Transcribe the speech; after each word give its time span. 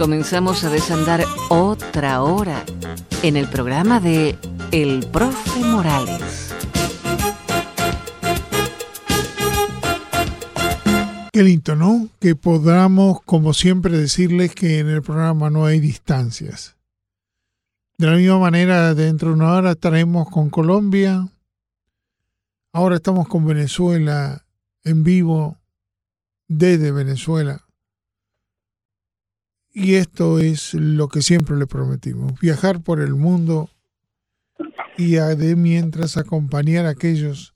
comenzamos 0.00 0.64
a 0.64 0.70
desandar 0.70 1.26
otra 1.50 2.22
hora 2.22 2.64
en 3.22 3.36
el 3.36 3.46
programa 3.50 4.00
de 4.00 4.34
El 4.72 5.06
Profe 5.06 5.60
Morales. 5.60 6.54
Qué 11.30 11.42
lindo, 11.42 11.76
¿no? 11.76 12.08
Que 12.18 12.34
podamos, 12.34 13.20
como 13.26 13.52
siempre, 13.52 13.98
decirles 13.98 14.54
que 14.54 14.78
en 14.78 14.88
el 14.88 15.02
programa 15.02 15.50
no 15.50 15.66
hay 15.66 15.80
distancias. 15.80 16.76
De 17.98 18.06
la 18.06 18.16
misma 18.16 18.38
manera, 18.38 18.94
dentro 18.94 19.28
de 19.28 19.34
una 19.34 19.52
hora 19.52 19.72
estaremos 19.72 20.30
con 20.30 20.48
Colombia. 20.48 21.28
Ahora 22.72 22.96
estamos 22.96 23.28
con 23.28 23.44
Venezuela 23.44 24.46
en 24.82 25.04
vivo 25.04 25.58
desde 26.48 26.90
Venezuela. 26.90 27.66
Y 29.72 29.94
esto 29.94 30.38
es 30.38 30.74
lo 30.74 31.08
que 31.08 31.22
siempre 31.22 31.56
le 31.56 31.66
prometimos, 31.66 32.38
viajar 32.40 32.82
por 32.82 33.00
el 33.00 33.14
mundo 33.14 33.70
y 34.96 35.12
de 35.12 35.56
mientras 35.56 36.16
acompañar 36.16 36.86
a 36.86 36.90
aquellos 36.90 37.54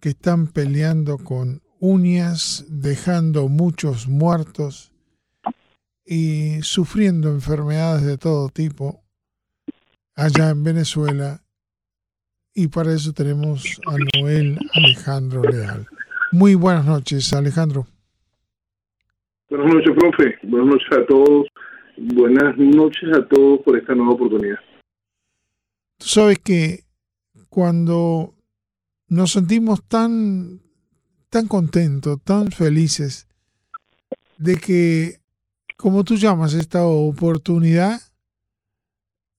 que 0.00 0.10
están 0.10 0.48
peleando 0.48 1.18
con 1.18 1.62
uñas, 1.78 2.64
dejando 2.68 3.48
muchos 3.48 4.08
muertos 4.08 4.92
y 6.04 6.60
sufriendo 6.62 7.30
enfermedades 7.30 8.04
de 8.04 8.18
todo 8.18 8.48
tipo 8.48 9.02
allá 10.14 10.50
en 10.50 10.64
Venezuela. 10.64 11.42
Y 12.52 12.68
para 12.68 12.92
eso 12.92 13.12
tenemos 13.12 13.80
a 13.86 13.96
Noel 14.18 14.58
Alejandro 14.74 15.42
Leal. 15.42 15.86
Muy 16.32 16.56
buenas 16.56 16.84
noches, 16.84 17.32
Alejandro. 17.32 17.86
Buenas 19.50 19.74
noches, 19.74 19.96
profe. 19.98 20.38
Buenas 20.44 20.68
noches 20.68 20.88
a 20.92 21.06
todos. 21.06 21.48
Buenas 21.96 22.56
noches 22.56 23.10
a 23.12 23.26
todos 23.26 23.60
por 23.64 23.76
esta 23.76 23.96
nueva 23.96 24.12
oportunidad. 24.12 24.60
Tú 25.98 26.06
sabes 26.06 26.38
que 26.38 26.84
cuando 27.48 28.32
nos 29.08 29.32
sentimos 29.32 29.82
tan, 29.88 30.60
tan 31.30 31.48
contentos, 31.48 32.22
tan 32.22 32.52
felices 32.52 33.26
de 34.38 34.56
que, 34.56 35.18
como 35.76 36.04
tú 36.04 36.14
llamas 36.14 36.54
esta 36.54 36.86
oportunidad, 36.86 38.00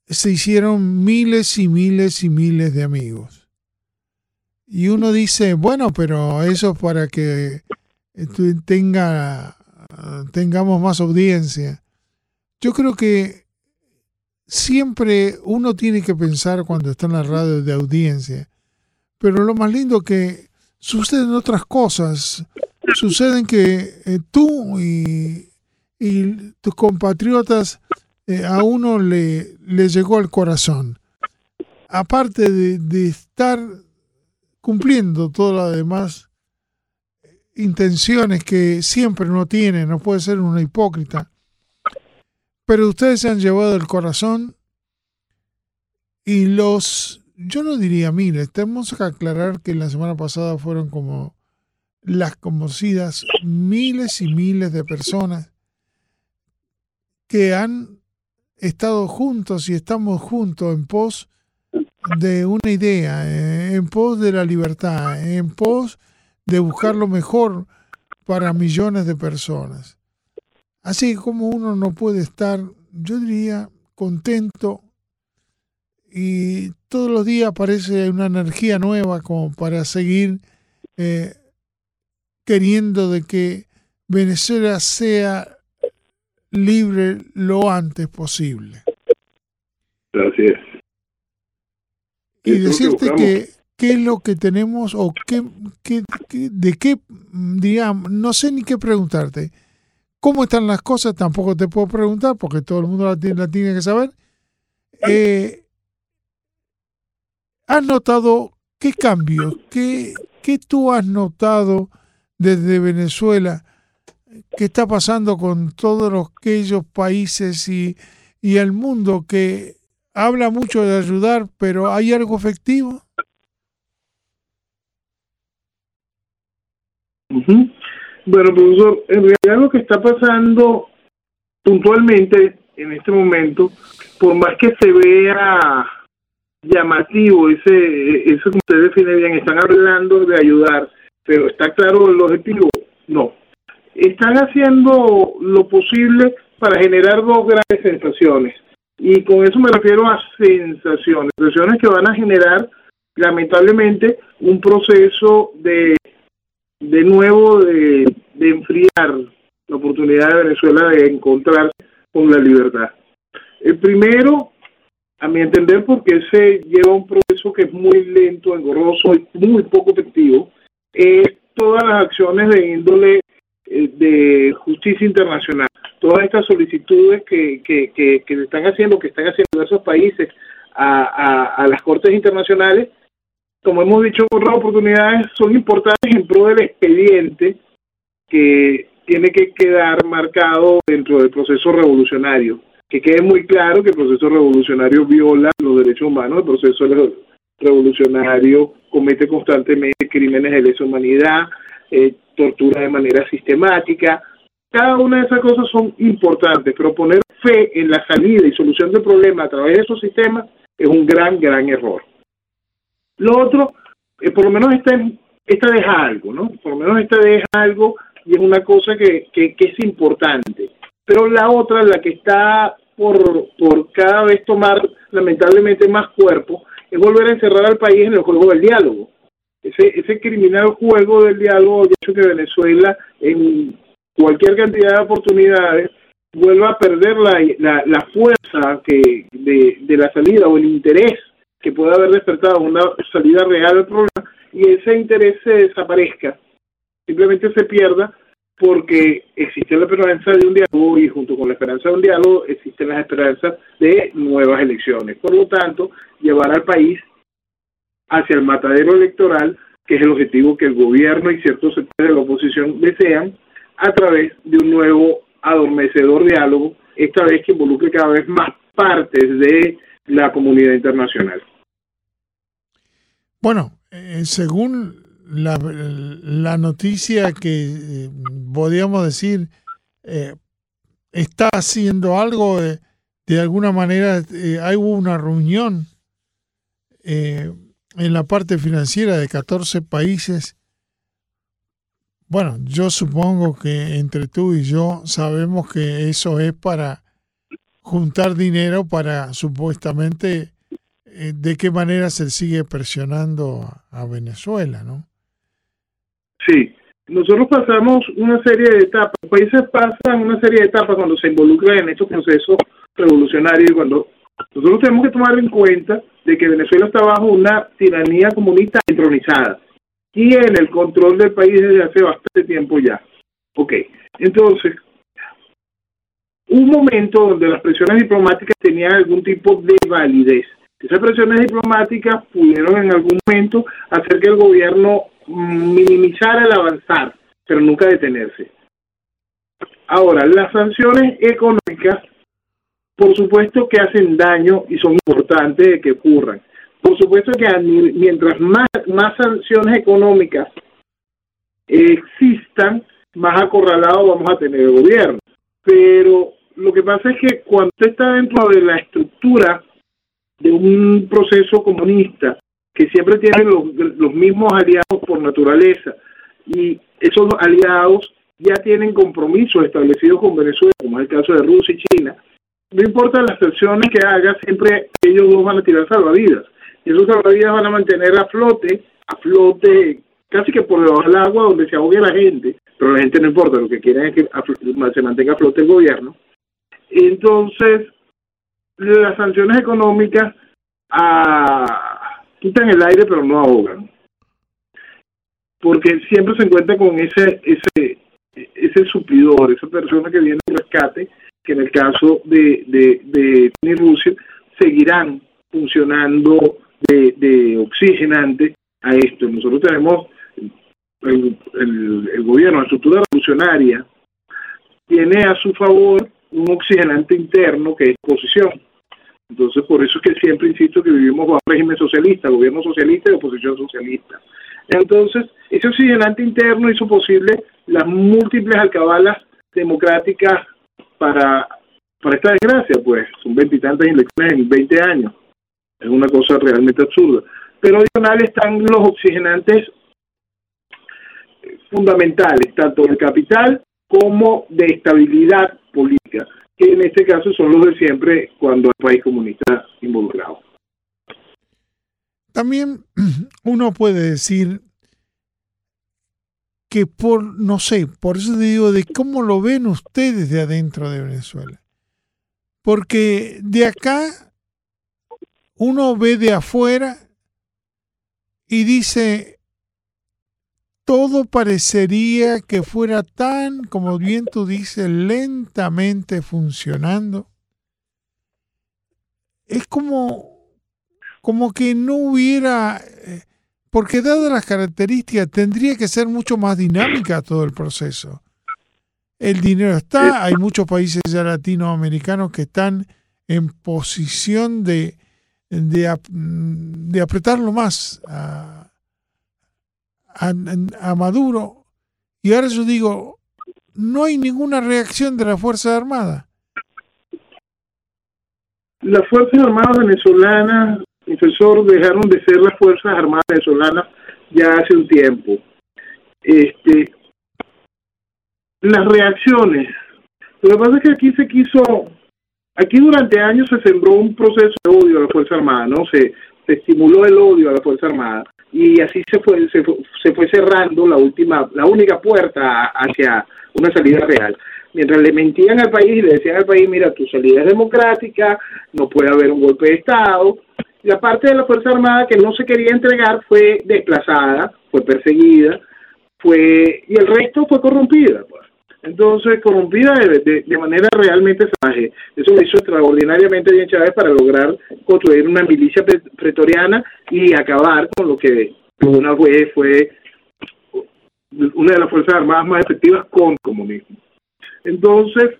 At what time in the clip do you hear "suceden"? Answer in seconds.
20.77-21.33, 22.95-23.45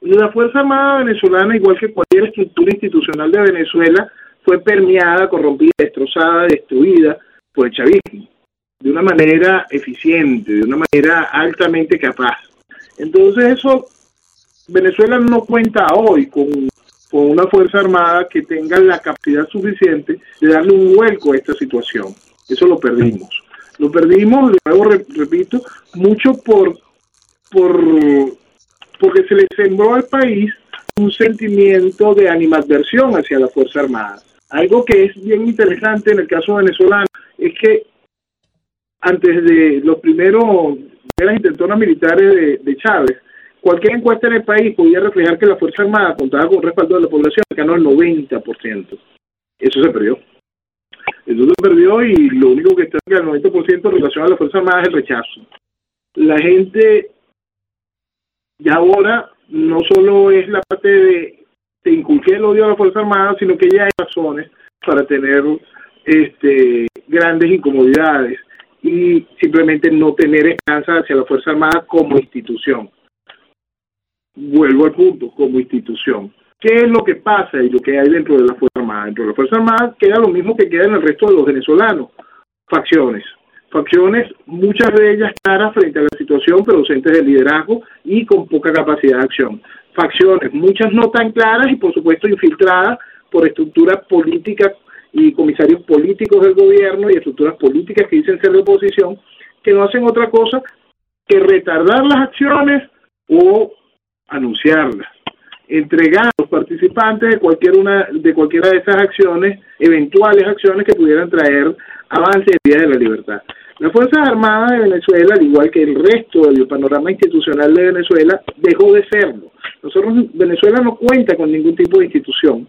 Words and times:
la 0.00 0.30
Fuerza 0.30 0.60
Armada 0.60 1.04
venezolana, 1.04 1.56
igual 1.56 1.78
que 1.78 1.92
cualquier 1.92 2.24
estructura 2.24 2.72
institucional 2.72 3.30
de 3.30 3.40
Venezuela, 3.40 4.12
fue 4.44 4.60
permeada, 4.60 5.28
corrompida, 5.28 5.72
destrozada, 5.78 6.46
destruida 6.46 7.18
por 7.52 7.66
el 7.66 7.72
chavismo, 7.72 8.28
de 8.80 8.90
una 8.90 9.02
manera 9.02 9.66
eficiente, 9.70 10.52
de 10.52 10.62
una 10.62 10.84
manera 10.92 11.28
altamente 11.32 11.98
capaz. 11.98 12.45
Entonces 12.98 13.58
eso, 13.58 13.86
Venezuela 14.68 15.18
no 15.18 15.44
cuenta 15.44 15.86
hoy 15.94 16.26
con, 16.26 16.68
con 17.10 17.30
una 17.30 17.46
Fuerza 17.46 17.78
Armada 17.78 18.28
que 18.28 18.42
tenga 18.42 18.78
la 18.78 18.98
capacidad 18.98 19.48
suficiente 19.48 20.18
de 20.40 20.48
darle 20.48 20.72
un 20.72 20.96
vuelco 20.96 21.32
a 21.32 21.36
esta 21.36 21.54
situación. 21.54 22.14
Eso 22.48 22.66
lo 22.66 22.78
perdimos. 22.78 23.42
Lo 23.78 23.90
perdimos, 23.90 24.52
luego 24.64 24.84
repito, 25.08 25.62
mucho 25.94 26.34
por 26.34 26.78
por 27.50 27.78
porque 28.98 29.24
se 29.28 29.34
le 29.34 29.46
sembró 29.54 29.94
al 29.94 30.04
país 30.04 30.52
un 30.96 31.12
sentimiento 31.12 32.14
de 32.14 32.28
animadversión 32.28 33.12
hacia 33.14 33.38
la 33.38 33.48
Fuerza 33.48 33.80
Armada. 33.80 34.22
Algo 34.48 34.84
que 34.84 35.04
es 35.04 35.22
bien 35.22 35.46
interesante 35.46 36.12
en 36.12 36.20
el 36.20 36.26
caso 36.26 36.54
venezolano 36.54 37.06
es 37.36 37.52
que 37.58 37.86
antes 39.00 39.44
de 39.44 39.80
los 39.84 39.98
primeros 39.98 40.78
las 41.24 41.36
intentonas 41.36 41.78
militares 41.78 42.62
de, 42.62 42.76
Chávez, 42.76 43.16
cualquier 43.60 43.96
encuesta 43.96 44.26
en 44.26 44.34
el 44.34 44.44
país 44.44 44.74
podía 44.74 45.00
reflejar 45.00 45.38
que 45.38 45.46
la 45.46 45.56
Fuerza 45.56 45.82
Armada 45.82 46.14
contaba 46.16 46.48
con 46.48 46.62
respaldo 46.62 46.96
de 46.96 47.02
la 47.02 47.08
población, 47.08 47.44
ganó 47.50 47.74
el 47.74 47.84
90%. 47.84 48.98
Eso 49.58 49.82
se 49.82 49.90
perdió. 49.90 50.18
Eso 51.24 51.44
se 51.44 51.62
perdió 51.62 52.02
y 52.02 52.28
lo 52.30 52.50
único 52.50 52.76
que 52.76 52.82
está 52.82 52.98
en 53.06 53.16
el 53.16 53.24
90% 53.24 53.68
en 53.68 53.82
relación 53.82 54.24
a 54.26 54.28
la 54.28 54.36
Fuerza 54.36 54.58
Armada 54.58 54.82
es 54.82 54.88
el 54.88 54.94
rechazo. 54.94 55.46
La 56.14 56.38
gente 56.38 57.10
y 58.58 58.68
ahora 58.68 59.30
no 59.48 59.80
solo 59.94 60.30
es 60.30 60.48
la 60.48 60.60
parte 60.68 60.88
de, 60.88 61.44
de 61.84 61.92
inculqué 61.92 62.34
el 62.34 62.44
odio 62.44 62.66
a 62.66 62.68
la 62.68 62.76
Fuerza 62.76 63.00
Armada, 63.00 63.36
sino 63.38 63.56
que 63.56 63.68
ya 63.70 63.84
hay 63.84 63.90
razones 63.98 64.50
para 64.84 65.06
tener 65.06 65.42
este, 66.04 66.86
grandes 67.08 67.50
incomodidades 67.50 68.38
y 68.88 69.26
simplemente 69.40 69.90
no 69.90 70.14
tener 70.14 70.46
esperanza 70.46 70.98
hacia 70.98 71.16
la 71.16 71.24
Fuerza 71.24 71.50
Armada 71.50 71.84
como 71.86 72.16
institución. 72.16 72.90
Vuelvo 74.34 74.84
al 74.84 74.92
punto, 74.92 75.30
como 75.30 75.58
institución. 75.58 76.32
¿Qué 76.58 76.74
es 76.76 76.88
lo 76.88 77.04
que 77.04 77.16
pasa 77.16 77.62
y 77.62 77.68
lo 77.68 77.80
que 77.80 77.98
hay 77.98 78.08
dentro 78.08 78.36
de 78.36 78.44
la 78.44 78.54
Fuerza 78.54 78.78
Armada? 78.80 79.06
Dentro 79.06 79.24
de 79.24 79.30
la 79.30 79.34
Fuerza 79.34 79.56
Armada 79.56 79.96
queda 79.98 80.16
lo 80.18 80.28
mismo 80.28 80.56
que 80.56 80.68
queda 80.68 80.84
en 80.84 80.94
el 80.94 81.02
resto 81.02 81.26
de 81.26 81.34
los 81.34 81.44
venezolanos, 81.44 82.10
facciones 82.66 83.24
facciones, 83.76 84.30
muchas 84.46 84.92
de 84.94 85.14
ellas 85.14 85.32
claras 85.42 85.74
frente 85.74 85.98
a 85.98 86.02
la 86.02 86.18
situación, 86.18 86.62
pero 86.64 86.78
ausentes 86.78 87.12
de 87.12 87.22
liderazgo 87.22 87.82
y 88.04 88.24
con 88.24 88.46
poca 88.46 88.72
capacidad 88.72 89.18
de 89.18 89.24
acción. 89.24 89.62
Facciones, 89.94 90.52
muchas 90.52 90.92
no 90.92 91.10
tan 91.10 91.32
claras 91.32 91.70
y 91.70 91.76
por 91.76 91.92
supuesto 91.92 92.28
infiltradas 92.28 92.98
por 93.30 93.46
estructuras 93.46 94.04
políticas 94.08 94.72
y 95.18 95.32
comisarios 95.32 95.82
políticos 95.82 96.42
del 96.42 96.54
gobierno 96.54 97.10
y 97.10 97.14
estructuras 97.14 97.56
políticas 97.56 98.06
que 98.08 98.16
dicen 98.16 98.40
ser 98.40 98.52
de 98.52 98.58
oposición, 98.58 99.18
que 99.62 99.72
no 99.72 99.84
hacen 99.84 100.04
otra 100.04 100.28
cosa 100.30 100.62
que 101.26 101.40
retardar 101.40 102.04
las 102.04 102.28
acciones 102.28 102.88
o 103.28 103.72
anunciarlas, 104.28 105.08
entregar 105.68 106.26
a 106.26 106.30
los 106.38 106.48
participantes 106.48 107.30
de 107.30 107.38
cualquier 107.38 107.76
una 107.76 108.08
de 108.12 108.34
cualquiera 108.34 108.68
de 108.70 108.78
esas 108.78 108.96
acciones, 108.96 109.58
eventuales 109.78 110.46
acciones 110.46 110.86
que 110.86 110.94
pudieran 110.94 111.30
traer 111.30 111.74
avance 112.10 112.50
en 112.50 112.58
vía 112.62 112.80
de 112.80 112.88
la 112.88 112.96
libertad. 112.96 113.42
Las 113.78 113.92
Fuerzas 113.92 114.28
Armadas 114.28 114.70
de 114.70 114.78
Venezuela, 114.88 115.34
al 115.34 115.42
igual 115.42 115.70
que 115.70 115.82
el 115.82 115.94
resto 115.96 116.46
del 116.50 116.66
panorama 116.66 117.10
institucional 117.10 117.74
de 117.74 117.92
Venezuela, 117.92 118.40
dejó 118.56 118.92
de 118.92 119.06
serlo. 119.08 119.52
Nosotros, 119.82 120.14
Venezuela 120.32 120.80
no 120.80 120.96
cuenta 120.96 121.36
con 121.36 121.52
ningún 121.52 121.76
tipo 121.76 121.98
de 121.98 122.06
institución 122.06 122.66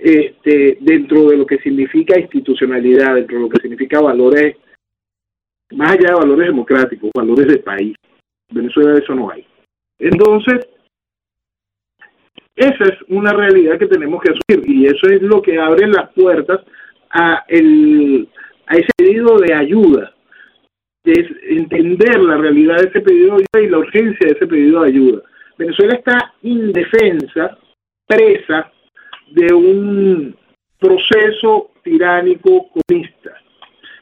este, 0.00 0.78
dentro 0.80 1.28
de 1.28 1.36
lo 1.36 1.46
que 1.46 1.58
significa 1.58 2.18
institucionalidad, 2.18 3.14
dentro 3.16 3.36
de 3.36 3.42
lo 3.42 3.48
que 3.48 3.60
significa 3.60 4.00
valores, 4.00 4.56
más 5.72 5.92
allá 5.92 6.08
de 6.08 6.14
valores 6.14 6.46
democráticos, 6.46 7.10
valores 7.14 7.46
de 7.46 7.58
país. 7.58 7.94
Venezuela 8.52 8.98
eso 8.98 9.14
no 9.14 9.30
hay. 9.30 9.46
Entonces, 9.98 10.66
esa 12.56 12.84
es 12.84 13.02
una 13.08 13.32
realidad 13.32 13.78
que 13.78 13.86
tenemos 13.86 14.22
que 14.22 14.32
asumir 14.32 14.68
y 14.68 14.86
eso 14.86 15.08
es 15.08 15.22
lo 15.22 15.40
que 15.40 15.58
abre 15.58 15.86
las 15.86 16.12
puertas 16.12 16.60
a, 17.10 17.44
el, 17.48 18.28
a 18.66 18.76
ese 18.76 18.90
pedido 18.96 19.38
de 19.38 19.54
ayuda 19.54 20.14
es 21.04 21.26
entender 21.42 22.20
la 22.20 22.36
realidad 22.36 22.76
de 22.76 22.88
ese 22.88 23.00
pedido 23.00 23.36
de 23.36 23.46
ayuda 23.54 23.66
y 23.66 23.70
la 23.70 23.78
urgencia 23.78 24.26
de 24.26 24.32
ese 24.32 24.46
pedido 24.46 24.82
de 24.82 24.88
ayuda. 24.88 25.22
Venezuela 25.56 25.94
está 25.94 26.34
indefensa, 26.42 27.58
presa 28.06 28.70
de 29.30 29.54
un 29.54 30.36
proceso 30.78 31.70
tiránico 31.82 32.68
comunista. 32.68 33.30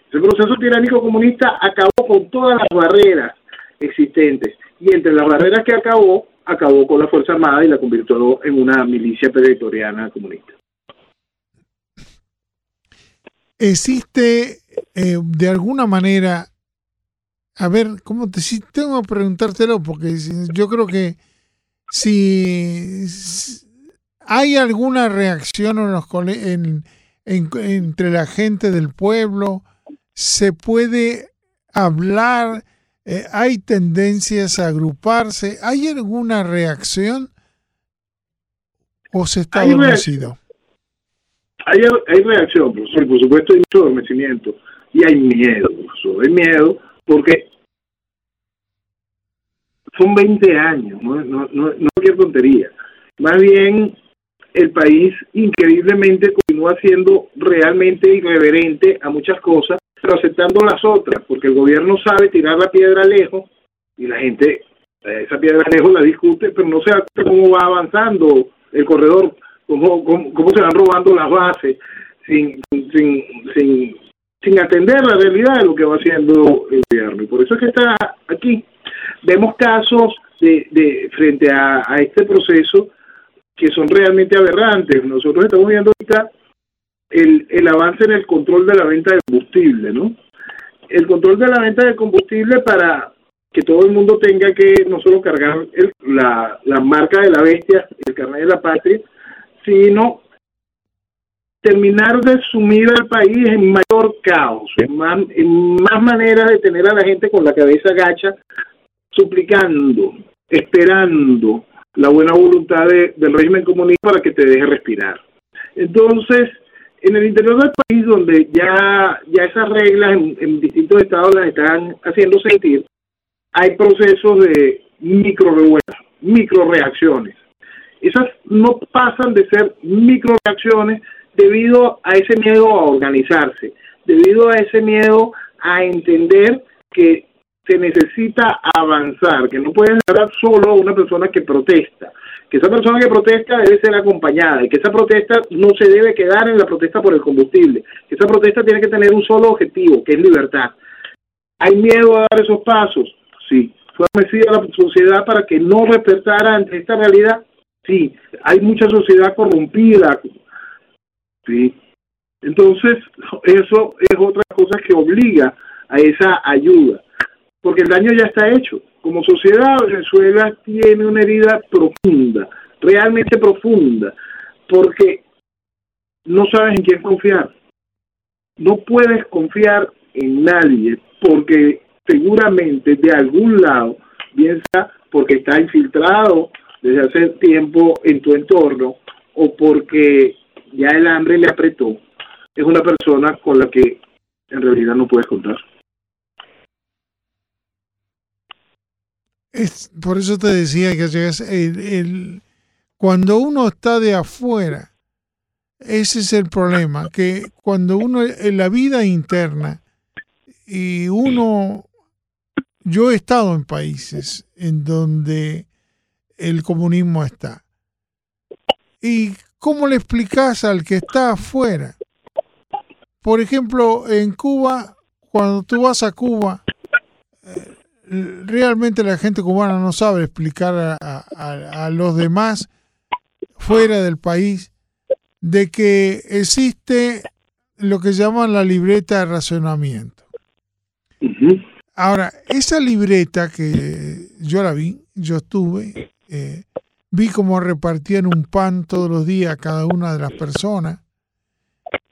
Ese 0.09 0.21
proceso 0.21 0.57
tiránico 0.59 1.01
comunista 1.01 1.59
acabó 1.61 2.07
con 2.07 2.31
todas 2.31 2.59
las 2.59 2.69
barreras 2.75 3.35
existentes 3.79 4.55
y 4.81 4.95
entre 4.95 5.13
las 5.13 5.27
barreras 5.27 5.65
que 5.65 5.75
acabó, 5.75 6.29
acabó 6.45 6.87
con 6.87 7.01
la 7.01 7.09
Fuerza 7.09 7.33
Armada 7.33 7.65
y 7.65 7.69
la 7.69 7.79
convirtió 7.79 8.43
en 8.45 8.63
una 8.63 8.85
milicia 8.85 9.31
pretoriana 9.31 10.11
comunista. 10.11 10.53
¿Existe 13.59 14.59
eh, 14.95 15.19
de 15.21 15.49
alguna 15.49 15.87
manera 15.87 16.47
a 17.59 17.69
ver, 17.69 18.03
¿cómo 18.05 18.31
te, 18.31 18.41
si 18.41 18.61
tengo 18.61 19.03
que 19.03 19.09
preguntártelo? 19.09 19.83
Porque 19.83 20.15
yo 20.55 20.69
creo 20.69 20.87
que 20.87 21.17
si 21.91 23.05
hay 24.29 24.57
alguna 24.57 25.09
reacción 25.09 25.79
en 25.79 26.85
entre 27.29 28.11
la 28.11 28.27
gente 28.27 28.71
del 28.71 28.93
pueblo, 28.95 29.63
se 30.15 30.53
puede 30.53 31.29
hablar, 31.73 32.65
eh, 33.05 33.25
hay 33.33 33.59
tendencias 33.59 34.59
a 34.59 34.69
agruparse, 34.69 35.59
¿hay 35.63 35.89
alguna 35.89 36.43
reacción 36.43 37.29
o 39.13 39.27
se 39.27 39.41
está 39.41 39.61
adormecido? 39.61 40.39
Hay, 41.67 41.81
hay 42.07 42.23
reacción, 42.23 42.73
profesor, 42.73 43.09
por 43.09 43.21
supuesto 43.21 43.53
hay 43.53 43.59
mucho 43.59 43.85
adormecimiento 43.85 44.55
y 44.95 45.05
hay 45.07 45.17
miedo, 45.17 45.69
profesor, 45.69 46.27
hay 46.27 46.33
miedo 46.33 46.79
porque 47.05 47.51
son 49.99 50.15
20 50.15 50.59
años, 50.59 51.03
no, 51.03 51.17
no, 51.17 51.49
no, 51.53 51.75
no 51.75 51.89
cualquier 51.95 52.17
tontería. 52.17 52.71
Más 53.19 53.37
bien, 53.41 53.97
el 54.55 54.71
país 54.71 55.15
increíblemente 55.33 56.33
continúa 56.33 56.77
siendo 56.81 57.29
realmente 57.37 58.13
irreverente 58.15 58.99
a 59.03 59.11
muchas 59.11 59.41
cosas, 59.41 59.79
pero 60.01 60.17
aceptando 60.17 60.65
las 60.65 60.85
otras, 60.85 61.25
porque 61.27 61.49
el 61.49 61.55
gobierno 61.55 61.97
sabe 61.99 62.29
tirar 62.29 62.59
la 62.59 62.71
piedra 62.71 63.05
lejos 63.05 63.51
y 63.97 64.07
la 64.07 64.19
gente 64.19 64.63
esa 65.03 65.39
piedra 65.39 65.65
lejos 65.71 65.93
la 65.93 66.03
discute, 66.03 66.51
pero 66.51 66.69
no 66.69 66.81
se 66.83 66.91
da 66.91 67.05
cómo 67.23 67.51
va 67.51 67.67
avanzando 67.67 68.49
el 68.73 68.85
corredor, 68.85 69.35
cómo, 69.67 70.05
cómo, 70.05 70.33
cómo 70.35 70.51
se 70.51 70.61
van 70.61 70.73
robando 70.73 71.15
las 71.15 71.31
bases 71.31 71.79
sin, 72.27 72.61
sin, 72.73 73.25
sin, 73.55 73.97
sin 74.43 74.61
atender 74.61 75.05
la 75.05 75.17
realidad 75.17 75.59
de 75.59 75.65
lo 75.65 75.75
que 75.75 75.85
va 75.85 75.97
haciendo 75.97 76.67
el 76.71 76.83
gobierno. 76.91 77.23
Y 77.23 77.27
por 77.27 77.43
eso 77.43 77.55
es 77.55 77.61
que 77.61 77.67
está 77.67 77.97
aquí. 78.29 78.65
Vemos 79.23 79.57
casos 79.57 80.15
de, 80.41 80.67
de 80.71 81.11
frente 81.17 81.51
a, 81.51 81.83
este 81.99 82.25
proceso 82.25 82.89
que 83.59 83.69
son 83.69 83.89
realmente 83.89 84.39
aberrantes. 84.39 85.05
Nosotros 85.05 85.45
estamos 85.45 85.67
viendo 85.67 85.91
ahorita 85.91 86.31
el, 87.11 87.47
el 87.51 87.69
avance 87.69 88.05
en 88.05 88.13
el 88.13 88.27
control 88.27 88.67
de 88.67 88.75
la 88.77 88.85
venta 88.85 89.15
de 89.15 89.21
combustible, 89.27 89.93
¿no? 89.93 90.15
El 90.89 91.07
control 91.07 91.39
de 91.39 91.49
la 91.49 91.61
venta 91.61 91.87
de 91.87 91.97
combustible 91.97 92.61
para 92.61 93.13
que 93.53 93.63
todo 93.63 93.85
el 93.85 93.93
mundo 93.93 94.19
tenga 94.19 94.53
que 94.55 94.85
no 94.87 95.01
solo 95.01 95.21
cargar 95.21 95.67
la, 96.07 96.61
la 96.65 96.81
marca 96.81 97.21
de 97.21 97.31
la 97.31 97.43
bestia, 97.43 97.89
el 98.07 98.15
carnet 98.15 98.41
de 98.43 98.47
la 98.47 98.61
patria, 98.61 99.01
sino 99.65 100.23
terminar 101.61 102.21
de 102.21 102.41
sumir 102.53 102.89
al 102.91 103.09
país 103.09 103.49
en 103.49 103.73
mayor 103.73 104.17
caos, 104.23 104.71
en 104.77 104.97
más, 104.97 105.19
en 105.31 105.75
más 105.77 106.01
maneras 106.01 106.51
de 106.51 106.59
tener 106.59 106.89
a 106.89 106.95
la 106.95 107.03
gente 107.03 107.31
con 107.31 107.45
la 107.45 107.55
cabeza 107.55 107.93
gacha, 107.93 108.35
suplicando, 109.11 110.15
esperando 110.49 111.65
la 111.99 112.11
buena 112.11 112.33
voluntad 112.33 112.87
del 112.87 113.33
régimen 113.33 113.65
comunista 113.65 114.09
para 114.09 114.21
que 114.21 114.31
te 114.31 114.47
deje 114.47 114.65
respirar. 114.67 115.21
Entonces, 115.75 116.49
en 117.03 117.17
el 117.17 117.27
interior 117.27 117.61
del 117.61 117.73
país, 117.73 118.07
donde 118.07 118.49
ya, 118.53 119.21
ya 119.27 119.45
esas 119.45 119.69
reglas 119.69 120.13
en, 120.13 120.37
en 120.41 120.61
distintos 120.61 121.03
estados 121.03 121.35
las 121.35 121.49
están 121.49 121.97
haciendo 122.05 122.39
sentir, 122.39 122.87
hay 123.53 123.77
procesos 123.77 124.45
de 124.45 124.81
micro 125.01 125.53
revueltas, 125.53 125.97
micro 126.21 126.71
reacciones. 126.71 127.35
Esas 128.01 128.29
no 128.45 128.79
pasan 128.93 129.35
de 129.35 129.49
ser 129.49 129.75
micro 129.83 130.37
reacciones 130.45 131.03
debido 131.35 131.99
a 132.05 132.13
ese 132.13 132.39
miedo 132.41 132.69
a 132.69 132.85
organizarse, 132.85 133.73
debido 134.05 134.51
a 134.51 134.55
ese 134.55 134.81
miedo 134.81 135.33
a 135.61 135.83
entender 135.83 136.63
que 136.93 137.27
se 137.69 137.79
necesita 137.79 138.61
avanzar, 138.75 139.49
que 139.49 139.59
no 139.59 139.73
pueden 139.73 139.99
dar 140.07 140.31
solo 140.41 140.75
una 140.75 140.95
persona 140.95 141.29
que 141.29 141.43
protesta, 141.43 142.11
que 142.49 142.57
esa 142.57 142.71
persona 142.71 142.99
que 142.99 143.09
protesta 143.09 143.59
debe 143.59 143.81
ser 143.81 143.95
acompañada 143.95 144.65
y 144.65 144.69
que 144.69 144.81
esa 144.81 144.91
protesta 144.91 145.43
no 145.51 145.69
se 145.79 145.91
debe 145.91 146.15
quedar 146.15 146.49
en 146.49 146.57
la 146.57 146.65
protesta 146.65 147.03
por 147.03 147.13
el 147.13 147.21
combustible, 147.21 147.85
que 148.09 148.15
esa 148.15 148.27
protesta 148.27 148.63
tiene 148.63 148.81
que 148.81 148.89
tener 148.89 149.13
un 149.13 149.23
solo 149.23 149.51
objetivo, 149.51 150.03
que 150.03 150.13
es 150.13 150.19
libertad. 150.19 150.71
¿Hay 151.59 151.77
miedo 151.77 152.17
a 152.17 152.27
dar 152.31 152.41
esos 152.41 152.63
pasos? 152.65 153.15
Sí. 153.49 153.75
¿Fue 153.95 154.07
la 154.15 154.67
sociedad 154.75 155.25
para 155.27 155.45
que 155.45 155.59
no 155.59 155.85
despertara 155.91 156.55
ante 156.55 156.79
esta 156.79 156.97
realidad? 156.97 157.45
Sí. 157.85 158.15
¿Hay 158.45 158.61
mucha 158.61 158.89
sociedad 158.89 159.35
corrompida, 159.35 160.21
¿sí? 161.45 161.75
Entonces, 162.41 162.99
eso 163.43 163.95
es 163.99 164.17
otra 164.17 164.43
cosa 164.55 164.79
que 164.87 164.95
obliga 164.95 165.53
a 165.89 165.97
esa 165.97 166.41
ayuda, 166.45 167.03
porque 167.61 167.83
el 167.83 167.89
daño 167.89 168.11
ya 168.17 168.27
está 168.27 168.49
hecho. 168.49 168.81
Como 169.01 169.23
sociedad, 169.23 169.77
Venezuela 169.87 170.57
tiene 170.65 171.07
una 171.07 171.21
herida 171.21 171.61
profunda, 171.71 172.49
realmente 172.81 173.39
profunda, 173.39 174.15
porque 174.69 175.25
no 176.27 176.45
sabes 176.53 176.79
en 176.79 176.85
quién 176.85 177.03
confiar. 177.03 177.55
No 178.59 178.79
puedes 178.79 179.27
confiar 179.27 179.91
en 180.15 180.45
nadie, 180.45 180.99
porque 181.21 181.83
seguramente 182.07 182.97
de 182.97 183.11
algún 183.13 183.57
lado, 183.61 183.97
bien 184.35 184.61
sea 184.73 184.93
porque 185.11 185.37
está 185.37 185.61
infiltrado 185.61 186.51
desde 186.83 187.01
hace 187.01 187.29
tiempo 187.41 187.95
en 188.05 188.21
tu 188.21 188.35
entorno 188.35 188.97
o 189.35 189.57
porque 189.57 190.37
ya 190.73 190.89
el 190.89 191.07
hambre 191.07 191.39
le 191.39 191.49
apretó, 191.49 191.97
es 192.55 192.65
una 192.65 192.81
persona 192.81 193.39
con 193.43 193.59
la 193.59 193.71
que 193.71 194.01
en 194.51 194.63
realidad 194.63 194.95
no 194.95 195.07
puedes 195.07 195.27
contar. 195.27 195.57
Es, 199.53 199.91
por 200.01 200.19
eso 200.19 200.39
te 200.39 200.49
decía 200.49 200.95
que 200.97 201.05
el, 201.05 201.79
el, 201.79 202.43
cuando 202.97 203.39
uno 203.39 203.69
está 203.69 203.99
de 203.99 204.15
afuera, 204.15 204.95
ese 205.79 206.21
es 206.21 206.33
el 206.33 206.49
problema, 206.49 207.09
que 207.11 207.51
cuando 207.63 207.97
uno 207.97 208.25
en 208.25 208.57
la 208.57 208.69
vida 208.69 209.05
interna 209.05 209.83
y 210.67 211.09
uno, 211.09 211.89
yo 212.85 213.11
he 213.11 213.15
estado 213.15 213.55
en 213.55 213.65
países 213.65 214.45
en 214.57 214.85
donde 214.85 215.67
el 216.37 216.63
comunismo 216.63 217.25
está. 217.25 217.65
Y 219.01 219.35
¿Cómo 219.59 219.89
le 219.89 219.97
explicas 219.97 220.63
al 220.63 220.85
que 220.85 220.97
está 220.97 221.33
afuera? 221.33 221.97
Por 223.21 223.41
ejemplo, 223.41 224.09
en 224.09 224.33
Cuba, 224.33 224.97
cuando 225.33 225.65
tú 225.65 225.83
vas 225.83 226.05
a 226.05 226.13
Cuba, 226.13 226.63
eh, 227.43 227.77
realmente 228.11 229.03
la 229.03 229.19
gente 229.19 229.43
cubana 229.43 229.79
no 229.79 229.93
sabe 229.93 230.25
explicar 230.25 230.97
a, 231.01 231.91
los 231.91 232.17
demás 232.17 232.69
fuera 233.57 234.03
del 234.03 234.19
país 234.19 234.73
de 235.41 235.71
que 235.71 236.23
existe 236.29 237.23
lo 237.77 238.01
que 238.01 238.13
llaman 238.13 238.53
la 238.53 238.65
libreta 238.65 239.21
de 239.21 239.27
racionamiento. 239.27 240.25
Ahora, 241.95 242.33
esa 242.49 242.79
libreta 242.81 243.51
que 243.51 244.29
yo 244.41 244.63
la 244.63 244.73
vi, 244.73 245.01
yo 245.15 245.39
estuve, 245.39 246.13
eh, 246.29 246.65
vi 247.11 247.29
cómo 247.29 247.61
repartían 247.61 248.27
un 248.27 248.45
pan 248.45 248.85
todos 248.85 249.11
los 249.11 249.27
días 249.27 249.53
a 249.53 249.57
cada 249.57 249.87
una 249.87 250.13
de 250.13 250.19
las 250.21 250.33
personas 250.33 251.01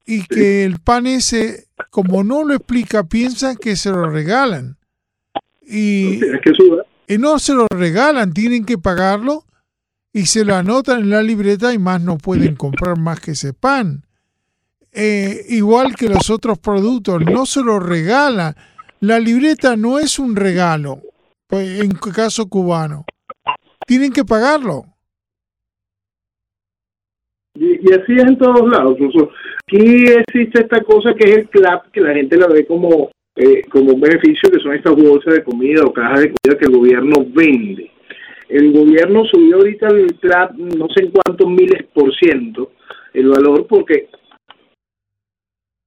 y 0.06 0.24
que 0.24 0.64
el 0.64 0.78
pan 0.78 1.06
ese, 1.06 1.66
como 1.90 2.22
no 2.22 2.44
lo 2.44 2.54
explica, 2.54 3.04
piensan 3.04 3.56
que 3.56 3.76
se 3.76 3.90
lo 3.90 4.09
regalan. 4.09 4.75
Y, 5.66 6.20
y 7.09 7.18
no 7.18 7.38
se 7.38 7.55
lo 7.55 7.66
regalan, 7.68 8.33
tienen 8.33 8.64
que 8.64 8.79
pagarlo 8.79 9.44
y 10.12 10.26
se 10.26 10.44
lo 10.44 10.55
anotan 10.55 11.00
en 11.00 11.11
la 11.11 11.22
libreta 11.22 11.74
y 11.74 11.79
más 11.79 12.00
no 12.00 12.18
pueden 12.18 12.55
comprar 12.55 12.98
más 12.98 13.20
que 13.20 13.33
ese 13.33 13.52
pan. 13.52 14.02
Eh, 14.92 15.44
igual 15.48 15.94
que 15.94 16.09
los 16.09 16.31
otros 16.31 16.59
productos, 16.59 17.22
no 17.24 17.44
se 17.44 17.62
lo 17.62 17.81
regalan. 17.81 18.55
La 19.00 19.18
libreta 19.18 19.76
no 19.76 19.98
es 19.98 20.18
un 20.18 20.37
regalo, 20.37 21.02
pues, 21.48 21.81
en 21.81 21.90
caso 21.90 22.48
cubano 22.48 23.05
tienen 23.87 24.12
que 24.12 24.24
pagarlo. 24.24 24.85
Y, 27.55 27.92
así 27.92 28.14
es 28.16 28.24
en 28.24 28.37
todos 28.37 28.68
lados. 28.68 28.98
Aquí 29.66 30.05
existe 30.07 30.61
esta 30.61 30.83
cosa 30.83 31.14
que 31.14 31.31
es 31.31 31.37
el 31.38 31.48
CLAP, 31.48 31.90
que 31.90 32.00
la 32.00 32.12
gente 32.12 32.37
la 32.37 32.48
ve 32.48 32.66
como, 32.66 33.11
eh, 33.37 33.62
como 33.68 33.92
un 33.92 34.01
beneficio, 34.01 34.51
que 34.51 34.61
son 34.61 34.75
estas 34.75 34.94
bolsas 34.94 35.35
de 35.35 35.44
comida 35.44 35.83
o 35.85 35.92
cajas 35.92 36.20
de 36.20 36.33
comida 36.33 36.59
que 36.59 36.64
el 36.64 36.77
gobierno 36.77 37.27
vende. 37.29 37.90
El 38.49 38.72
gobierno 38.72 39.25
subió 39.25 39.57
ahorita 39.57 39.88
el 39.88 40.14
CLAP 40.14 40.53
no 40.55 40.88
sé 40.88 41.05
en 41.05 41.11
cuántos 41.11 41.49
miles 41.49 41.85
por 41.92 42.14
ciento 42.14 42.72
el 43.12 43.29
valor 43.29 43.66
porque 43.66 44.09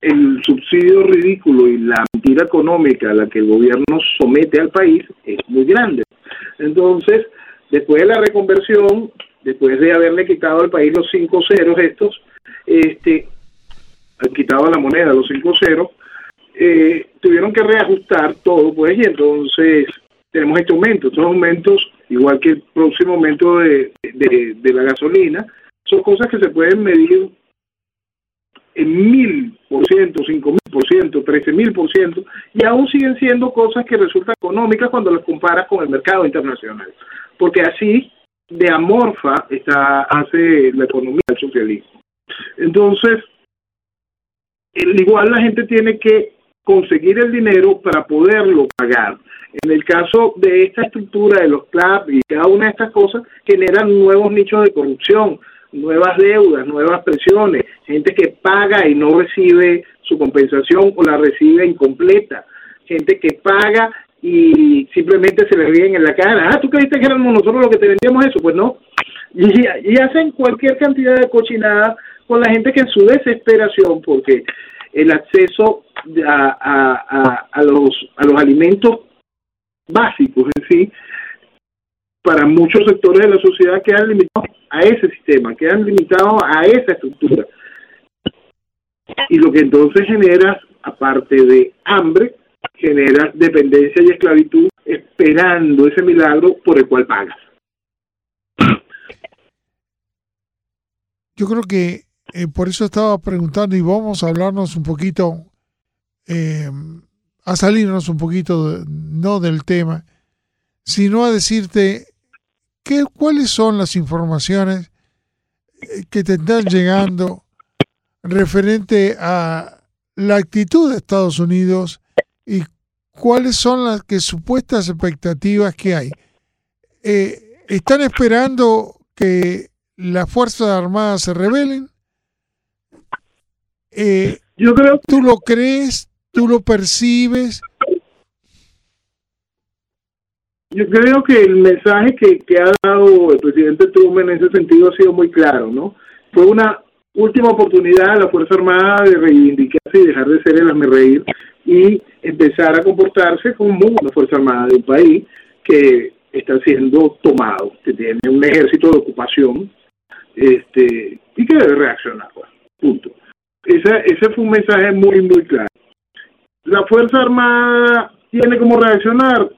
el 0.02 0.42
subsidio 0.44 1.04
ridículo 1.04 1.68
y 1.68 1.78
la 1.78 2.04
mentira 2.14 2.46
económica 2.46 3.12
a 3.12 3.14
la 3.14 3.28
que 3.28 3.40
el 3.40 3.48
gobierno 3.48 4.00
somete 4.20 4.60
al 4.60 4.70
país 4.70 5.06
es 5.24 5.38
muy 5.48 5.64
grande. 5.66 6.04
Entonces, 6.58 7.28
Después 7.70 8.02
de 8.02 8.08
la 8.08 8.20
reconversión, 8.20 9.12
después 9.44 9.80
de 9.80 9.94
haberle 9.94 10.26
quitado 10.26 10.62
al 10.62 10.70
país 10.70 10.92
los 10.96 11.08
cinco 11.12 11.40
ceros 11.48 11.78
estos, 11.78 12.22
este, 12.66 13.28
han 14.18 14.34
quitado 14.34 14.70
la 14.72 14.80
moneda, 14.80 15.14
los 15.14 15.28
cinco 15.28 15.54
ceros, 15.56 15.90
eh, 16.60 17.08
tuvieron 17.22 17.54
que 17.54 17.64
reajustar 17.64 18.36
todo, 18.44 18.74
pues, 18.74 18.98
y 18.98 19.02
entonces 19.02 19.88
tenemos 20.32 20.60
este 20.60 20.74
aumento. 20.74 21.08
Estos 21.08 21.26
aumentos, 21.26 21.92
igual 22.10 22.40
que 22.40 22.50
el 22.50 22.62
próximo 22.74 23.14
aumento 23.14 23.60
de, 23.60 23.92
de, 24.04 24.74
la 24.74 24.84
gasolina, 24.84 25.46
son 25.86 26.04
cosas 26.04 26.28
que 26.28 26.40
se 26.40 26.50
pueden 26.50 26.84
medir 26.84 27.30
en 28.76 29.12
mil 29.12 29.58
por 29.68 29.86
ciento, 29.88 30.24
cinco 30.26 30.52
mil 30.52 30.60
por 30.72 30.88
ciento, 30.88 31.24
trece 31.24 31.52
mil 31.52 31.74
por 31.74 31.90
ciento, 31.92 32.24
y 32.54 32.66
aún 32.66 32.88
siguen 32.88 33.16
siendo 33.18 33.52
cosas 33.52 33.86
que 33.86 33.98
resultan 33.98 34.36
económicas 34.38 34.90
cuando 34.90 35.12
las 35.12 35.24
comparas 35.24 35.68
con 35.68 35.84
el 35.84 35.90
mercado 35.90 36.26
internacional 36.26 36.94
porque 37.40 37.62
así 37.62 38.12
de 38.50 38.72
amorfa 38.72 39.48
está, 39.50 40.02
hace 40.02 40.72
la 40.74 40.84
economía 40.84 41.22
del 41.28 41.40
socialismo. 41.40 42.02
Entonces, 42.58 43.24
igual 44.74 45.32
la 45.32 45.42
gente 45.42 45.64
tiene 45.64 45.98
que 45.98 46.34
conseguir 46.70 47.18
el 47.18 47.32
dinero 47.32 47.82
para 47.82 48.06
poderlo 48.06 48.68
pagar. 48.76 49.18
En 49.64 49.72
el 49.72 49.84
caso 49.84 50.36
de 50.36 50.66
esta 50.66 50.84
estructura 50.84 51.42
de 51.42 51.50
los 51.50 51.66
CLAP 51.66 52.12
y 52.12 52.22
cada 52.28 52.46
una 52.46 52.66
de 52.66 52.72
estas 52.72 52.92
cosas 52.92 53.24
generan 53.44 53.90
nuevos 53.90 54.32
nichos 54.32 54.66
de 54.66 54.72
corrupción, 54.72 55.40
nuevas 55.72 56.16
deudas, 56.20 56.68
nuevas 56.68 57.04
presiones, 57.04 57.64
gente 57.88 58.14
que 58.14 58.36
paga 58.40 58.88
y 58.88 58.94
no 58.94 59.20
recibe 59.20 59.84
su 60.04 60.20
compensación 60.20 60.94
o 60.96 61.02
la 61.02 61.18
recibe 61.18 61.66
incompleta, 61.66 62.46
gente 62.86 63.18
que 63.18 63.40
paga 63.42 63.90
y 64.22 64.88
simplemente 64.94 65.48
se 65.50 65.58
le 65.58 65.66
ríen 65.72 65.96
en 65.96 66.04
la 66.04 66.16
cara. 66.16 66.52
Ah, 66.52 66.60
¿tú 66.62 66.70
creíste 66.70 67.00
que 67.00 67.08
éramos 67.08 67.34
nosotros 67.34 67.64
los 67.64 67.70
que 67.70 67.80
te 67.80 67.88
vendíamos 67.88 68.28
eso? 68.28 68.40
Pues 68.44 68.54
no. 68.54 68.78
Y, 69.34 69.98
hacen 70.00 70.34
cualquier 70.34 70.78
cantidad 70.78 71.16
de 71.16 71.30
cochinada 71.30 71.96
con 72.28 72.42
la 72.42 72.52
gente 72.52 72.72
que 72.72 72.82
en 72.82 72.90
su 72.90 73.08
desesperación, 73.08 74.04
porque 74.04 74.44
el 74.94 75.12
acceso 75.12 75.84
a, 76.26 76.58
a, 76.62 77.48
a, 77.52 77.64
los, 77.64 77.90
a 78.16 78.26
los 78.26 78.42
alimentos 78.42 79.02
básicos 79.88 80.46
en 80.56 80.68
sí 80.70 80.92
para 82.22 82.46
muchos 82.46 82.84
sectores 82.86 83.22
de 83.22 83.36
la 83.36 83.42
sociedad 83.42 83.82
quedan 83.84 84.10
limitados 84.10 84.50
a 84.70 84.80
ese 84.82 85.10
sistema, 85.10 85.56
quedan 85.56 85.86
limitados 85.86 86.42
a 86.44 86.62
esa 86.62 86.94
estructura. 86.94 87.46
Y 89.30 89.40
lo 89.40 89.52
que 89.52 89.60
entonces 89.60 90.06
genera, 90.06 90.60
aparte 90.84 91.36
de 91.36 91.74
hambre, 91.86 92.36
genera 92.76 93.32
dependencia 93.34 94.04
y 94.04 94.12
esclavitud 94.12 94.70
esperando 94.86 95.88
ese 95.88 96.04
milagro 96.04 96.58
por 96.64 96.78
el 96.78 96.88
cual 96.88 97.08
pagas. 97.08 97.38
Yo 101.36 101.48
creo 101.48 101.62
que 101.62 102.02
eh, 102.34 102.48
por 102.48 102.70
eso 102.70 102.86
estaba 102.86 103.18
preguntando 103.18 103.76
y 103.76 103.82
vamos 103.82 104.24
a 104.24 104.28
hablarnos 104.28 104.76
un 104.76 104.84
poquito, 104.84 105.46
eh, 106.28 106.70
a 107.44 107.56
salirnos 107.56 108.10
un 108.10 108.18
poquito, 108.18 108.84
no 108.88 109.40
del 109.40 109.64
tema, 109.64 110.06
sino 110.84 111.26
a 111.26 111.32
decirte 111.32 112.08
qué, 112.84 113.06
cuáles 113.12 113.50
son 113.50 113.78
las 113.78 113.96
informaciones 113.96 114.92
eh, 115.82 116.04
que 116.10 116.24
te 116.24 116.34
están 116.34 116.66
llegando 116.66 117.46
referente 118.22 119.16
a 119.20 119.82
la 120.16 120.36
actitud 120.36 120.92
de 120.92 120.98
Estados 120.98 121.40
Unidos 121.40 122.02
y 122.46 122.64
cuáles 123.12 123.56
son 123.56 123.86
las 123.86 124.04
que 124.04 124.20
supuestas 124.20 124.90
expectativas 124.90 125.74
que 125.76 125.96
hay. 125.96 126.12
¿Están 127.02 128.02
esperando 128.02 129.00
que 129.16 129.72
las 129.96 130.30
Fuerzas 130.30 130.68
Armadas 130.68 131.22
se 131.22 131.34
rebelen? 131.34 131.90
Eh, 134.02 134.38
Yo 134.56 134.74
creo 134.74 134.98
¿Tú 135.06 135.22
lo 135.22 135.36
crees? 135.38 136.10
¿Tú 136.32 136.48
lo 136.48 136.62
percibes? 136.62 137.62
Yo 140.72 140.88
creo 140.88 141.22
que 141.24 141.42
el 141.42 141.56
mensaje 141.58 142.16
que, 142.16 142.40
que, 142.40 142.62
ha 142.62 142.72
dado 142.82 143.34
el 143.34 143.40
presidente 143.40 143.88
Trump 143.88 144.20
en 144.20 144.30
ese 144.30 144.50
sentido 144.52 144.90
ha 144.90 144.96
sido 144.96 145.12
muy 145.12 145.30
claro, 145.30 145.68
¿no? 145.68 145.96
Fue 146.32 146.46
una 146.46 146.80
última 147.16 147.50
oportunidad 147.50 148.12
a 148.12 148.20
la 148.20 148.30
Fuerza 148.30 148.56
Armada 148.56 149.04
de 149.04 149.18
reivindicarse 149.18 150.00
y 150.00 150.08
dejar 150.08 150.28
de 150.28 150.44
ser 150.44 150.62
el 150.62 150.82
reír 150.82 151.26
y 151.66 152.02
empezar 152.22 152.80
a 152.80 152.84
comportarse 152.84 153.54
como 153.56 153.80
una 153.86 154.12
Fuerza 154.14 154.38
Armada 154.38 154.68
de 154.68 154.76
un 154.78 154.84
país 154.84 155.26
que 155.64 156.14
está 156.32 156.58
siendo 156.60 157.18
tomado, 157.22 157.74
que 157.84 157.94
tiene 157.94 158.20
un 158.30 158.42
ejército 158.46 158.92
de 158.92 159.00
ocupación 159.00 159.70
este 160.36 161.20
y 161.36 161.46
que 161.46 161.58
debe 161.58 161.76
reaccionar, 161.76 162.30
pues, 162.34 162.50
punto. 162.80 163.12
Ese, 163.64 164.04
ese 164.06 164.34
fue 164.34 164.44
un 164.44 164.52
mensaje 164.52 164.92
muy, 164.92 165.22
muy 165.22 165.46
claro. 165.46 165.68
La 166.64 166.86
Fuerza 166.88 167.22
Armada 167.22 168.14
tiene 168.32 168.58
como 168.58 168.80
reaccionar. 168.80 169.50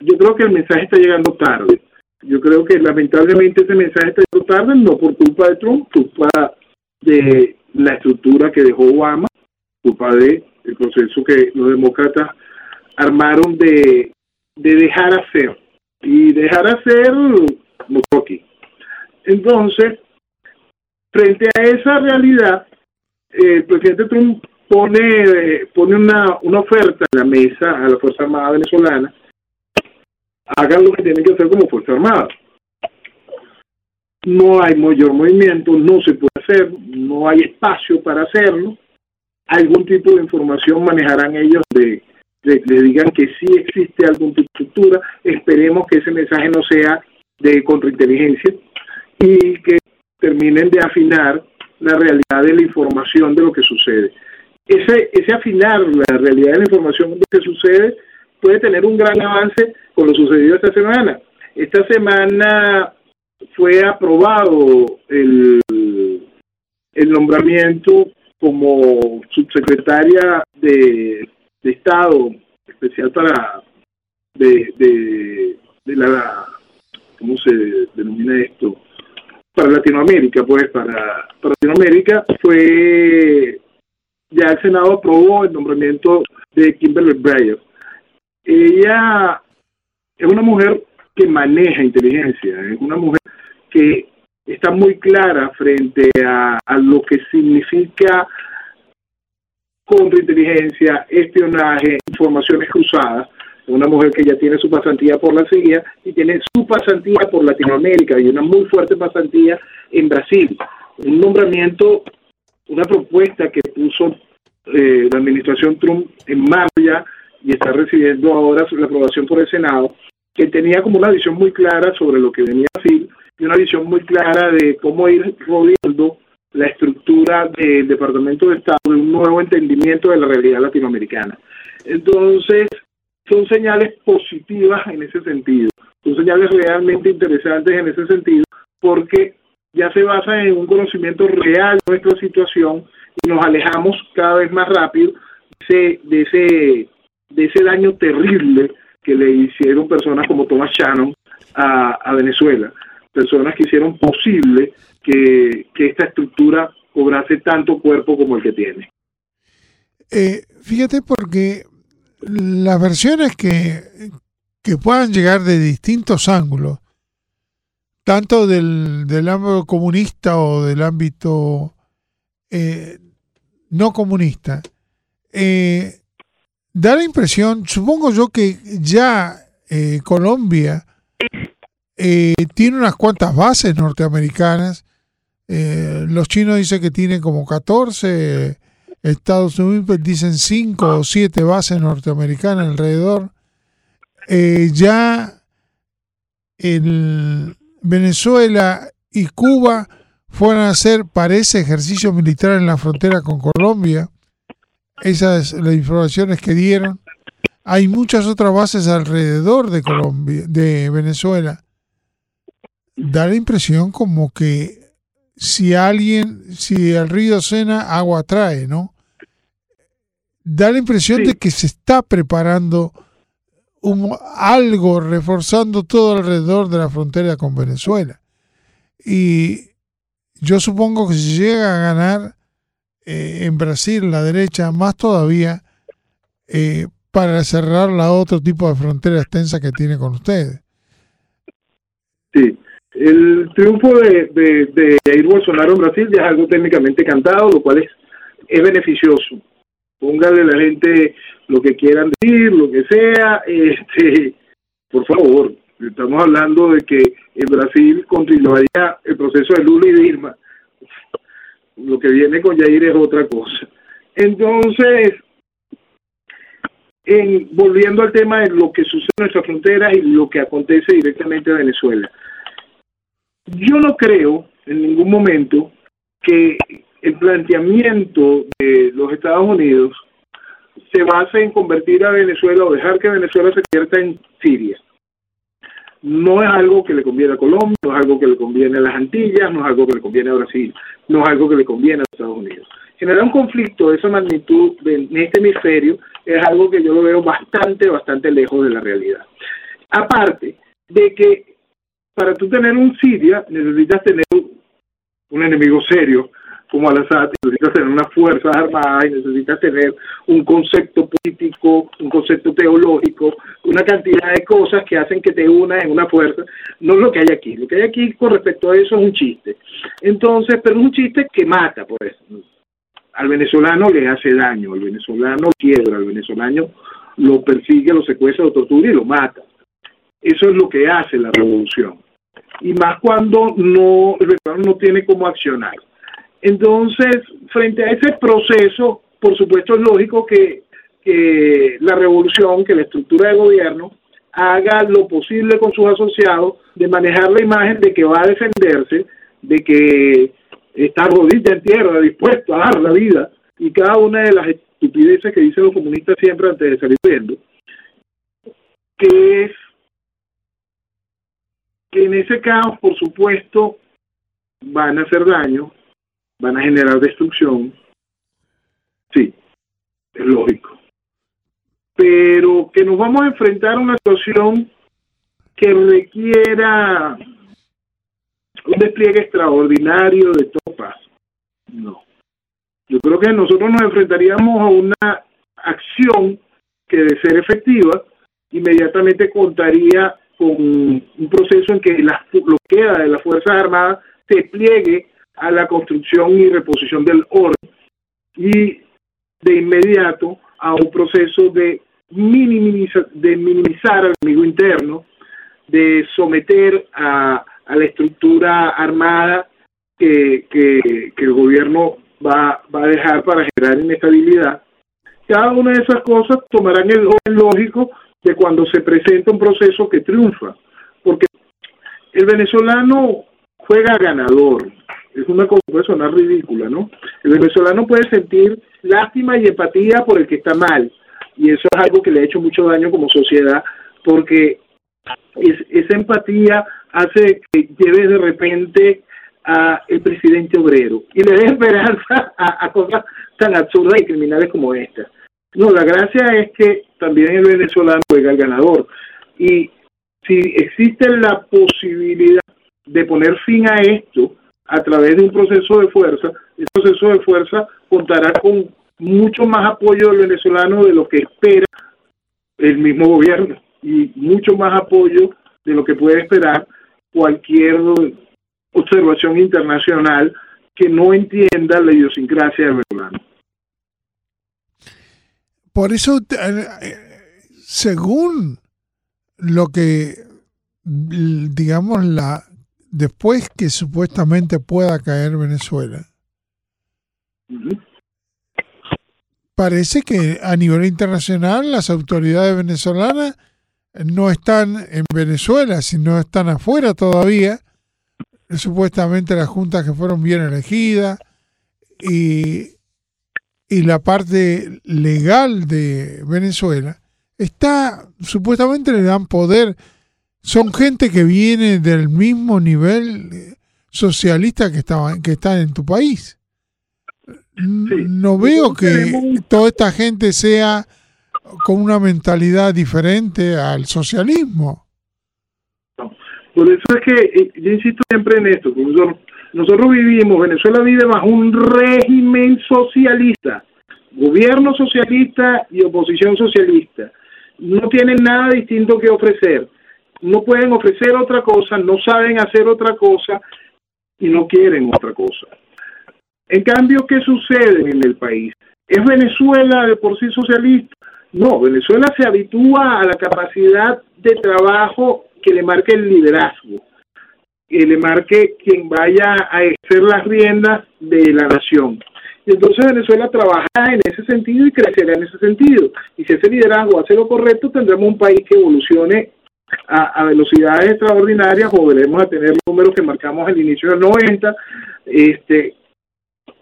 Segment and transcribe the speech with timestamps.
[0.00, 1.80] Yo creo que el mensaje está llegando tarde.
[2.22, 6.28] Yo creo que lamentablemente ese mensaje está llegando tarde, no por culpa de Trump, culpa
[7.00, 9.26] de la estructura que dejó Obama,
[9.82, 12.30] culpa de el proceso que los demócratas
[12.96, 14.12] armaron de,
[14.56, 15.58] de dejar hacer.
[16.00, 18.44] Y dejar hacer no aquí.
[19.24, 19.98] Entonces,
[21.12, 22.66] frente a esa realidad,
[23.34, 28.52] el presidente Trump pone, pone una, una oferta en la mesa a la Fuerza Armada
[28.52, 29.14] venezolana,
[30.56, 32.28] hagan lo que tienen que hacer como Fuerza Armada.
[34.26, 38.78] No hay mayor movimiento, no se puede hacer, no hay espacio para hacerlo.
[39.46, 42.02] Algún tipo de información manejarán ellos de,
[42.42, 45.00] le digan que sí existe algún tipo de estructura.
[45.22, 47.04] Esperemos que ese mensaje no sea
[47.38, 48.54] de contrainteligencia
[49.18, 49.78] y que
[50.18, 51.44] terminen de afinar
[51.80, 54.12] la realidad de la información de lo que sucede.
[54.66, 57.96] Ese, ese afinar la realidad de la información de lo que sucede
[58.40, 61.20] puede tener un gran avance con lo sucedido esta semana.
[61.54, 62.92] Esta semana
[63.54, 65.60] fue aprobado el,
[66.94, 68.08] el nombramiento
[68.40, 71.28] como subsecretaria de,
[71.62, 72.30] de Estado
[72.66, 73.62] especial para
[74.34, 76.46] de, de, de la
[77.18, 77.54] ¿cómo se
[77.94, 78.76] denomina esto?
[79.54, 83.60] Para Latinoamérica, pues para, para Latinoamérica fue,
[84.30, 86.22] ya el Senado aprobó el nombramiento
[86.54, 87.58] de Kimberly Breyer.
[88.42, 89.40] Ella
[90.18, 90.82] es una mujer
[91.14, 93.20] que maneja inteligencia, es una mujer
[93.70, 94.08] que
[94.44, 98.26] está muy clara frente a, a lo que significa
[99.84, 103.28] contrainteligencia, espionaje, informaciones cruzadas,
[103.66, 107.44] una mujer que ya tiene su pasantía por la CIA y tiene su pasantía por
[107.44, 109.58] Latinoamérica y una muy fuerte pasantía
[109.90, 110.56] en Brasil.
[110.98, 112.02] Un nombramiento,
[112.68, 114.16] una propuesta que puso
[114.66, 117.04] eh, la administración Trump en marcha
[117.42, 119.94] y está recibiendo ahora la aprobación por el Senado,
[120.34, 123.56] que tenía como una visión muy clara sobre lo que venía a decir y una
[123.56, 126.18] visión muy clara de cómo ir rodeando
[126.52, 131.36] la estructura del Departamento de Estado de un nuevo entendimiento de la realidad latinoamericana.
[131.84, 132.68] Entonces,
[133.28, 135.70] son señales positivas en ese sentido,
[136.02, 138.44] son señales realmente interesantes en ese sentido,
[138.80, 139.36] porque
[139.72, 142.84] ya se basa en un conocimiento real de nuestra situación
[143.22, 145.12] y nos alejamos cada vez más rápido
[145.68, 146.88] de
[147.36, 151.14] ese, daño terrible que le hicieron personas como Thomas Shannon
[151.54, 152.72] a, Venezuela,
[153.12, 158.90] personas que hicieron posible que, que, esta estructura cobrase tanto cuerpo como el que tiene.
[160.10, 161.64] Eh, fíjate porque
[162.28, 164.10] las versiones que,
[164.62, 166.78] que puedan llegar de distintos ángulos,
[168.04, 171.74] tanto del, del ámbito comunista o del ámbito
[172.50, 172.98] eh,
[173.70, 174.62] no comunista,
[175.32, 176.02] eh,
[176.72, 179.36] da la impresión, supongo yo que ya
[179.68, 180.86] eh, Colombia
[181.96, 184.84] eh, tiene unas cuantas bases norteamericanas,
[185.48, 188.58] eh, los chinos dicen que tienen como 14,
[189.04, 193.32] Estados Unidos dicen cinco o siete bases norteamericanas alrededor.
[194.28, 195.42] Eh, ya
[196.56, 199.86] en Venezuela y Cuba
[200.30, 204.08] fueron a hacer, parece, ejercicio militar en la frontera con Colombia.
[205.02, 206.98] Esas las informaciones que dieron.
[207.62, 211.62] Hay muchas otras bases alrededor de Colombia, de Venezuela.
[212.96, 214.94] Da la impresión como que
[215.36, 218.93] si alguien, si el río Sena agua trae, ¿no?
[220.44, 221.26] Da la impresión Sí.
[221.28, 222.92] de que se está preparando
[223.80, 228.20] un, algo, reforzando todo alrededor de la frontera con Venezuela.
[229.04, 229.70] Y
[230.40, 232.34] yo supongo que si llega a ganar
[233.06, 235.62] eh, en Brasil la derecha, más todavía
[236.46, 240.60] eh, para cerrar la otro tipo de frontera extensa que tiene con ustedes.
[242.32, 242.58] Sí,
[242.92, 247.62] el triunfo de, de, de Jair Bolsonaro en Brasil ya es algo técnicamente cantado, lo
[247.62, 247.90] cual es,
[248.48, 249.36] es beneficioso.
[249.98, 251.14] Póngale a la gente
[251.48, 254.34] lo que quieran decir, lo que sea, este,
[254.90, 256.98] por favor, estamos hablando de que
[257.34, 260.36] en Brasil continuaría el proceso de Lula y Dilma.
[261.76, 263.68] Lo que viene con Jair es otra cosa.
[264.14, 265.14] Entonces,
[267.04, 270.94] en, volviendo al tema de lo que sucede en nuestras fronteras y lo que acontece
[270.94, 272.10] directamente en Venezuela.
[273.46, 275.72] Yo no creo en ningún momento
[276.22, 276.56] que
[277.04, 279.92] el planteamiento de los Estados Unidos
[280.90, 284.80] se base en convertir a Venezuela o dejar que Venezuela se convierta en Siria.
[286.00, 288.80] No es algo que le conviene a Colombia, no es algo que le conviene a
[288.80, 290.74] las Antillas, no es algo que le conviene a Brasil,
[291.08, 292.66] no es algo que le conviene a Estados Unidos.
[292.96, 297.22] Generar un conflicto de esa magnitud en este hemisferio es algo que yo lo veo
[297.22, 299.26] bastante, bastante lejos de la realidad.
[299.90, 300.56] Aparte
[300.88, 301.54] de que
[302.14, 304.24] para tú tener un Siria necesitas tener
[305.28, 306.30] un enemigo serio
[306.74, 309.94] como Al-Assad, necesitas tener unas fuerzas armadas y necesitas tener
[310.26, 313.32] un concepto político, un concepto teológico,
[313.62, 316.42] una cantidad de cosas que hacen que te unas en una fuerza.
[316.80, 317.54] No es lo que hay aquí.
[317.54, 319.56] Lo que hay aquí con respecto a eso es un chiste.
[320.02, 322.18] Entonces, pero es un chiste que mata, por eso.
[323.12, 326.70] Al venezolano le hace daño, al venezolano quiebra, al venezolano
[327.18, 329.42] lo persigue, lo secuestra, lo tortura y lo mata.
[330.20, 332.00] Eso es lo que hace la revolución.
[332.62, 335.74] Y más cuando no, el venezolano no tiene cómo accionar.
[336.44, 340.62] Entonces, frente a ese proceso, por supuesto es lógico que,
[341.80, 343.92] la revolución, que la estructura de gobierno
[344.32, 349.06] haga lo posible con sus asociados de manejar la imagen de que va a defenderse,
[349.40, 350.32] de que
[350.74, 355.32] está rodilla en tierra, dispuesto a dar la vida, y cada una de las estupideces
[355.32, 357.38] que dicen los comunistas siempre antes de salir viendo,
[358.98, 359.52] que es
[361.90, 363.78] que en ese caos, por supuesto,
[364.62, 365.72] van a hacer daño,
[366.44, 367.72] van a generar destrucción.
[369.12, 369.32] Sí,
[370.12, 370.78] es lógico.
[371.96, 374.70] Pero que nos vamos a enfrentar a una situación
[375.56, 377.16] que requiera
[378.66, 380.96] un despliegue extraordinario de tropas.
[381.72, 382.02] No.
[382.88, 385.24] Yo creo que nosotros nos enfrentaríamos a una
[385.56, 386.38] acción
[386.86, 388.04] que de ser efectiva,
[388.50, 394.00] inmediatamente contaría con un proceso en que la, lo que queda de las Fuerzas Armadas
[394.28, 397.70] se pliegue a la construcción y reposición del orden
[398.36, 398.80] y
[399.40, 405.04] de inmediato a un proceso de, minimizar, de minimizar al enemigo interno,
[405.68, 409.48] de someter a, la estructura armada
[409.98, 410.46] que,
[411.16, 414.62] el gobierno va, va a dejar para generar inestabilidad.
[415.26, 417.90] Cada una de esas cosas tomarán el orden lógico
[418.22, 420.54] de cuando se presenta un proceso que triunfa,
[421.02, 421.26] porque
[422.12, 423.24] el venezolano
[423.56, 424.70] juega ganador,
[425.14, 426.90] es una cosa puede sonar ridícula, ¿no?
[427.22, 430.92] El venezolano puede sentir lástima y empatía por el que está mal,
[431.36, 433.62] y eso es algo que le ha hecho mucho daño como sociedad,
[434.04, 434.60] porque
[435.36, 439.02] es, esa empatía hace que lleve de repente
[439.44, 443.04] a el presidente obrero y le dé esperanza a, a cosas
[443.38, 445.10] tan absurdas y criminales como esta.
[445.54, 448.88] No, la gracia es que también el venezolano juega el ganador.
[449.38, 449.70] Y
[450.26, 452.40] si existe la posibilidad
[452.86, 454.34] de poner fin a esto
[454.66, 459.72] a través de un proceso de fuerza, el proceso de fuerza contará con mucho más
[459.72, 461.66] apoyo del venezolano de lo que espera
[462.58, 465.30] el mismo gobierno y mucho más apoyo
[465.64, 466.66] de lo que puede esperar
[467.12, 467.80] cualquier
[468.72, 470.34] observación internacional
[470.74, 473.18] que no entienda la idiosincrasia del venezolano.
[475.72, 476.66] Por eso, eh,
[477.62, 478.58] según
[479.38, 480.14] lo que,
[480.84, 482.44] digamos, la
[482.94, 486.08] después que supuestamente pueda caer Venezuela,
[489.56, 493.36] parece que a nivel internacional las autoridades venezolanas
[493.94, 497.60] no están en Venezuela, sino están afuera todavía.
[498.48, 501.18] Supuestamente las juntas que fueron bien elegidas
[502.00, 502.76] y,
[503.68, 507.00] y la parte legal de Venezuela
[507.38, 509.76] está, supuestamente le dan poder
[510.44, 513.56] son gente que viene del mismo nivel
[513.88, 516.38] socialista que estaba que está en tu país.
[517.56, 520.84] No veo que toda esta gente sea
[521.64, 524.84] con una mentalidad diferente al socialismo.
[526.54, 528.70] Por eso es que eh, yo insisto siempre en esto,
[529.54, 533.64] Nosotros vivimos, Venezuela vive bajo un régimen socialista,
[534.12, 537.10] gobierno socialista y oposición socialista.
[537.58, 539.68] No tienen nada distinto que ofrecer.
[540.24, 543.42] No pueden ofrecer otra cosa, no saben hacer otra cosa
[544.18, 545.48] y no quieren otra cosa.
[546.48, 548.54] En cambio, ¿qué sucede en el país?
[548.88, 550.96] ¿Es Venezuela de por sí socialista?
[551.32, 556.80] No, Venezuela se habitúa a la capacidad de trabajo que le marque el liderazgo,
[557.68, 562.02] que le marque quien vaya a ejercer las riendas de la nación.
[562.46, 565.90] Y entonces Venezuela trabaja en ese sentido y crecerá en ese sentido.
[566.16, 569.34] Y si ese liderazgo hace lo correcto, tendremos un país que evolucione
[569.86, 574.56] a, velocidades extraordinarias, volveremos a tener números que marcamos al inicio del 90,
[575.06, 575.74] este,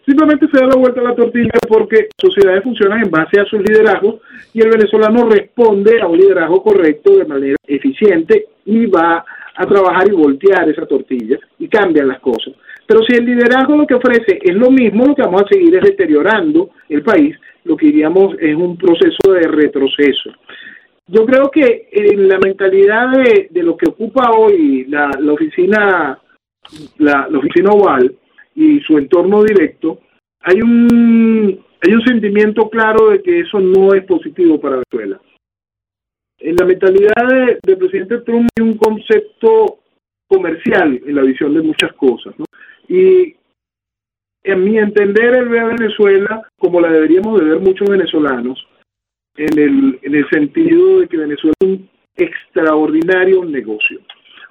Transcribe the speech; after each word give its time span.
Simplemente 0.05 0.49
se 0.49 0.59
da 0.59 0.67
la 0.67 0.77
vuelta 0.77 1.01
a 1.01 1.05
la 1.05 1.15
tortilla 1.15 1.53
porque 1.69 2.09
sociedades 2.17 2.65
funcionan 2.65 3.05
en 3.05 3.11
base 3.11 3.39
a 3.39 3.45
sus 3.45 3.61
liderazgos 3.61 4.17
y 4.53 4.61
el 4.61 4.71
venezolano 4.71 5.29
responde 5.29 6.01
a 6.01 6.09
un 6.09 6.19
liderazgo 6.19 6.61
correcto 6.61 7.19
de 7.19 7.25
manera 7.25 7.57
eficiente 7.65 8.47
y 8.65 8.87
va 8.87 9.25
a 9.55 9.67
trabajar 9.67 10.09
y 10.09 10.13
voltear 10.13 10.69
esa 10.69 10.87
tortilla 10.87 11.39
y 11.59 11.69
cambian 11.69 12.09
las 12.09 12.19
cosas. 12.19 12.55
Pero 12.85 13.05
si 13.05 13.15
el 13.15 13.25
liderazgo 13.25 13.77
lo 13.77 13.87
que 13.87 13.95
ofrece 13.95 14.41
es 14.43 14.55
lo 14.55 14.71
mismo, 14.71 15.07
lo 15.07 15.15
que 15.15 15.23
vamos 15.23 15.43
a 15.43 15.49
seguir 15.49 15.77
es 15.77 15.83
deteriorando 15.83 16.71
el 16.89 17.03
país, 17.03 17.37
lo 17.65 17.77
que 17.77 17.87
diríamos 17.87 18.35
es 18.41 18.57
un 18.57 18.77
proceso 18.77 19.33
de 19.33 19.47
retroceso. 19.47 20.33
Yo 21.13 21.27
creo 21.27 21.51
que 21.51 21.91
en 21.93 22.27
la 22.27 22.39
mentalidad 22.39 23.11
de, 23.11 23.49
de 23.51 23.63
lo 23.63 23.77
que 23.77 23.91
ocupa 23.91 24.31
hoy 24.31 24.87
la, 24.87 25.11
oficina 25.31 26.19
la, 26.97 27.29
oficina 27.37 27.71
oval, 27.71 28.17
y 28.55 28.81
su 28.81 28.97
entorno 28.97 29.43
directo, 29.43 29.99
hay 30.41 30.63
un, 30.63 31.63
hay 31.83 31.93
un 31.93 32.03
sentimiento 32.03 32.71
claro 32.71 33.11
de 33.11 33.23
que 33.23 33.41
eso 33.41 33.61
no 33.61 33.93
es 33.93 34.07
positivo 34.07 34.59
para 34.59 34.81
Venezuela. 34.91 35.21
En 36.39 36.57
la 36.57 36.65
mentalidad 36.65 37.59
del 37.63 37.77
presidente 37.77 38.21
Trump 38.21 38.49
hay 38.57 38.65
un 38.65 38.79
concepto 38.79 39.81
comercial 40.27 40.99
en 41.07 41.15
la 41.15 41.23
visión 41.23 41.53
de 41.53 41.61
muchas 41.61 41.93
cosas. 41.93 42.35
¿no? 42.39 42.47
Y 42.89 43.37
en 44.45 44.65
mi 44.65 44.79
entender, 44.79 45.35
él 45.35 45.51
ve 45.51 45.61
a 45.61 45.67
Venezuela 45.67 46.49
como 46.59 46.81
la 46.81 46.91
deberíamos 46.91 47.39
de 47.39 47.51
ver 47.51 47.61
muchos 47.61 47.87
venezolanos, 47.87 48.67
en 49.37 49.59
el, 49.59 49.99
en 50.03 50.15
el 50.15 50.29
sentido 50.29 51.01
de 51.01 51.09
que 51.09 51.17
Venezuela 51.17 51.55
es 51.61 51.69
un 51.69 51.89
extraordinario 52.17 53.45
negocio, 53.45 54.01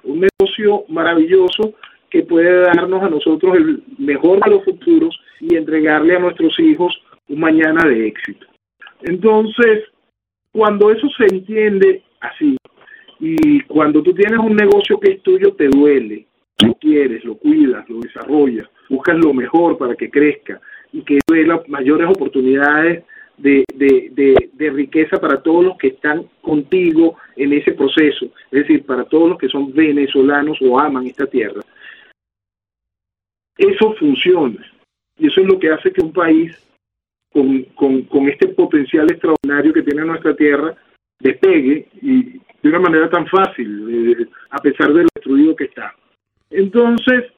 un 0.04 0.20
negocio 0.20 0.84
maravilloso 0.88 1.74
que 2.10 2.22
puede 2.22 2.60
darnos 2.60 3.02
a 3.02 3.08
nosotros 3.08 3.56
el 3.56 3.82
mejor 3.98 4.40
de 4.40 4.50
los 4.50 4.64
futuros 4.64 5.18
y 5.40 5.56
entregarle 5.56 6.16
a 6.16 6.20
nuestros 6.20 6.58
hijos 6.60 7.00
un 7.28 7.40
mañana 7.40 7.88
de 7.88 8.06
éxito. 8.08 8.46
Entonces, 9.02 9.84
cuando 10.52 10.90
eso 10.90 11.08
se 11.16 11.24
entiende 11.24 12.02
así, 12.20 12.56
y 13.18 13.60
cuando 13.62 14.02
tú 14.02 14.12
tienes 14.12 14.38
un 14.38 14.56
negocio 14.56 14.98
que 14.98 15.12
es 15.12 15.22
tuyo, 15.22 15.54
te 15.54 15.68
duele, 15.68 16.26
lo 16.64 16.74
quieres, 16.74 17.24
lo 17.24 17.36
cuidas, 17.36 17.88
lo 17.88 18.00
desarrollas, 18.00 18.68
buscas 18.88 19.16
lo 19.16 19.32
mejor 19.32 19.78
para 19.78 19.94
que 19.94 20.10
crezca 20.10 20.60
y 20.92 21.02
que 21.02 21.20
dé 21.28 21.46
las 21.46 21.66
mayores 21.68 22.08
oportunidades 22.08 23.04
de, 23.42 23.64
de, 23.74 24.50
de, 24.52 24.70
riqueza 24.70 25.18
para 25.18 25.42
todos 25.42 25.64
los 25.64 25.76
que 25.76 25.88
están 25.88 26.26
contigo 26.40 27.16
en 27.36 27.52
ese 27.52 27.72
proceso, 27.72 28.26
es 28.50 28.60
decir, 28.62 28.84
para 28.84 29.04
todos 29.04 29.30
los 29.30 29.38
que 29.38 29.48
son 29.48 29.72
venezolanos 29.72 30.58
o 30.62 30.78
aman 30.78 31.06
esta 31.06 31.26
tierra 31.26 31.62
eso 33.56 33.94
funciona. 33.94 34.64
Y 35.18 35.28
eso 35.28 35.40
es 35.40 35.46
lo 35.46 35.58
que 35.58 35.70
hace 35.70 35.92
que 35.92 36.02
un 36.02 36.12
país 36.12 36.56
con, 37.32 37.62
con, 37.74 38.28
este 38.28 38.48
potencial 38.48 39.10
extraordinario 39.10 39.72
que 39.72 39.82
tiene 39.82 40.04
nuestra 40.04 40.34
tierra 40.34 40.74
despegue 41.18 41.88
y 42.02 42.40
de 42.62 42.68
una 42.68 42.80
manera 42.80 43.08
tan 43.08 43.26
fácil, 43.26 44.18
eh, 44.20 44.26
a 44.50 44.58
pesar 44.58 44.92
de 44.92 45.02
lo 45.02 45.08
destruido 45.14 45.56
que 45.56 45.64
está. 45.64 45.94
Entonces, 46.50 47.32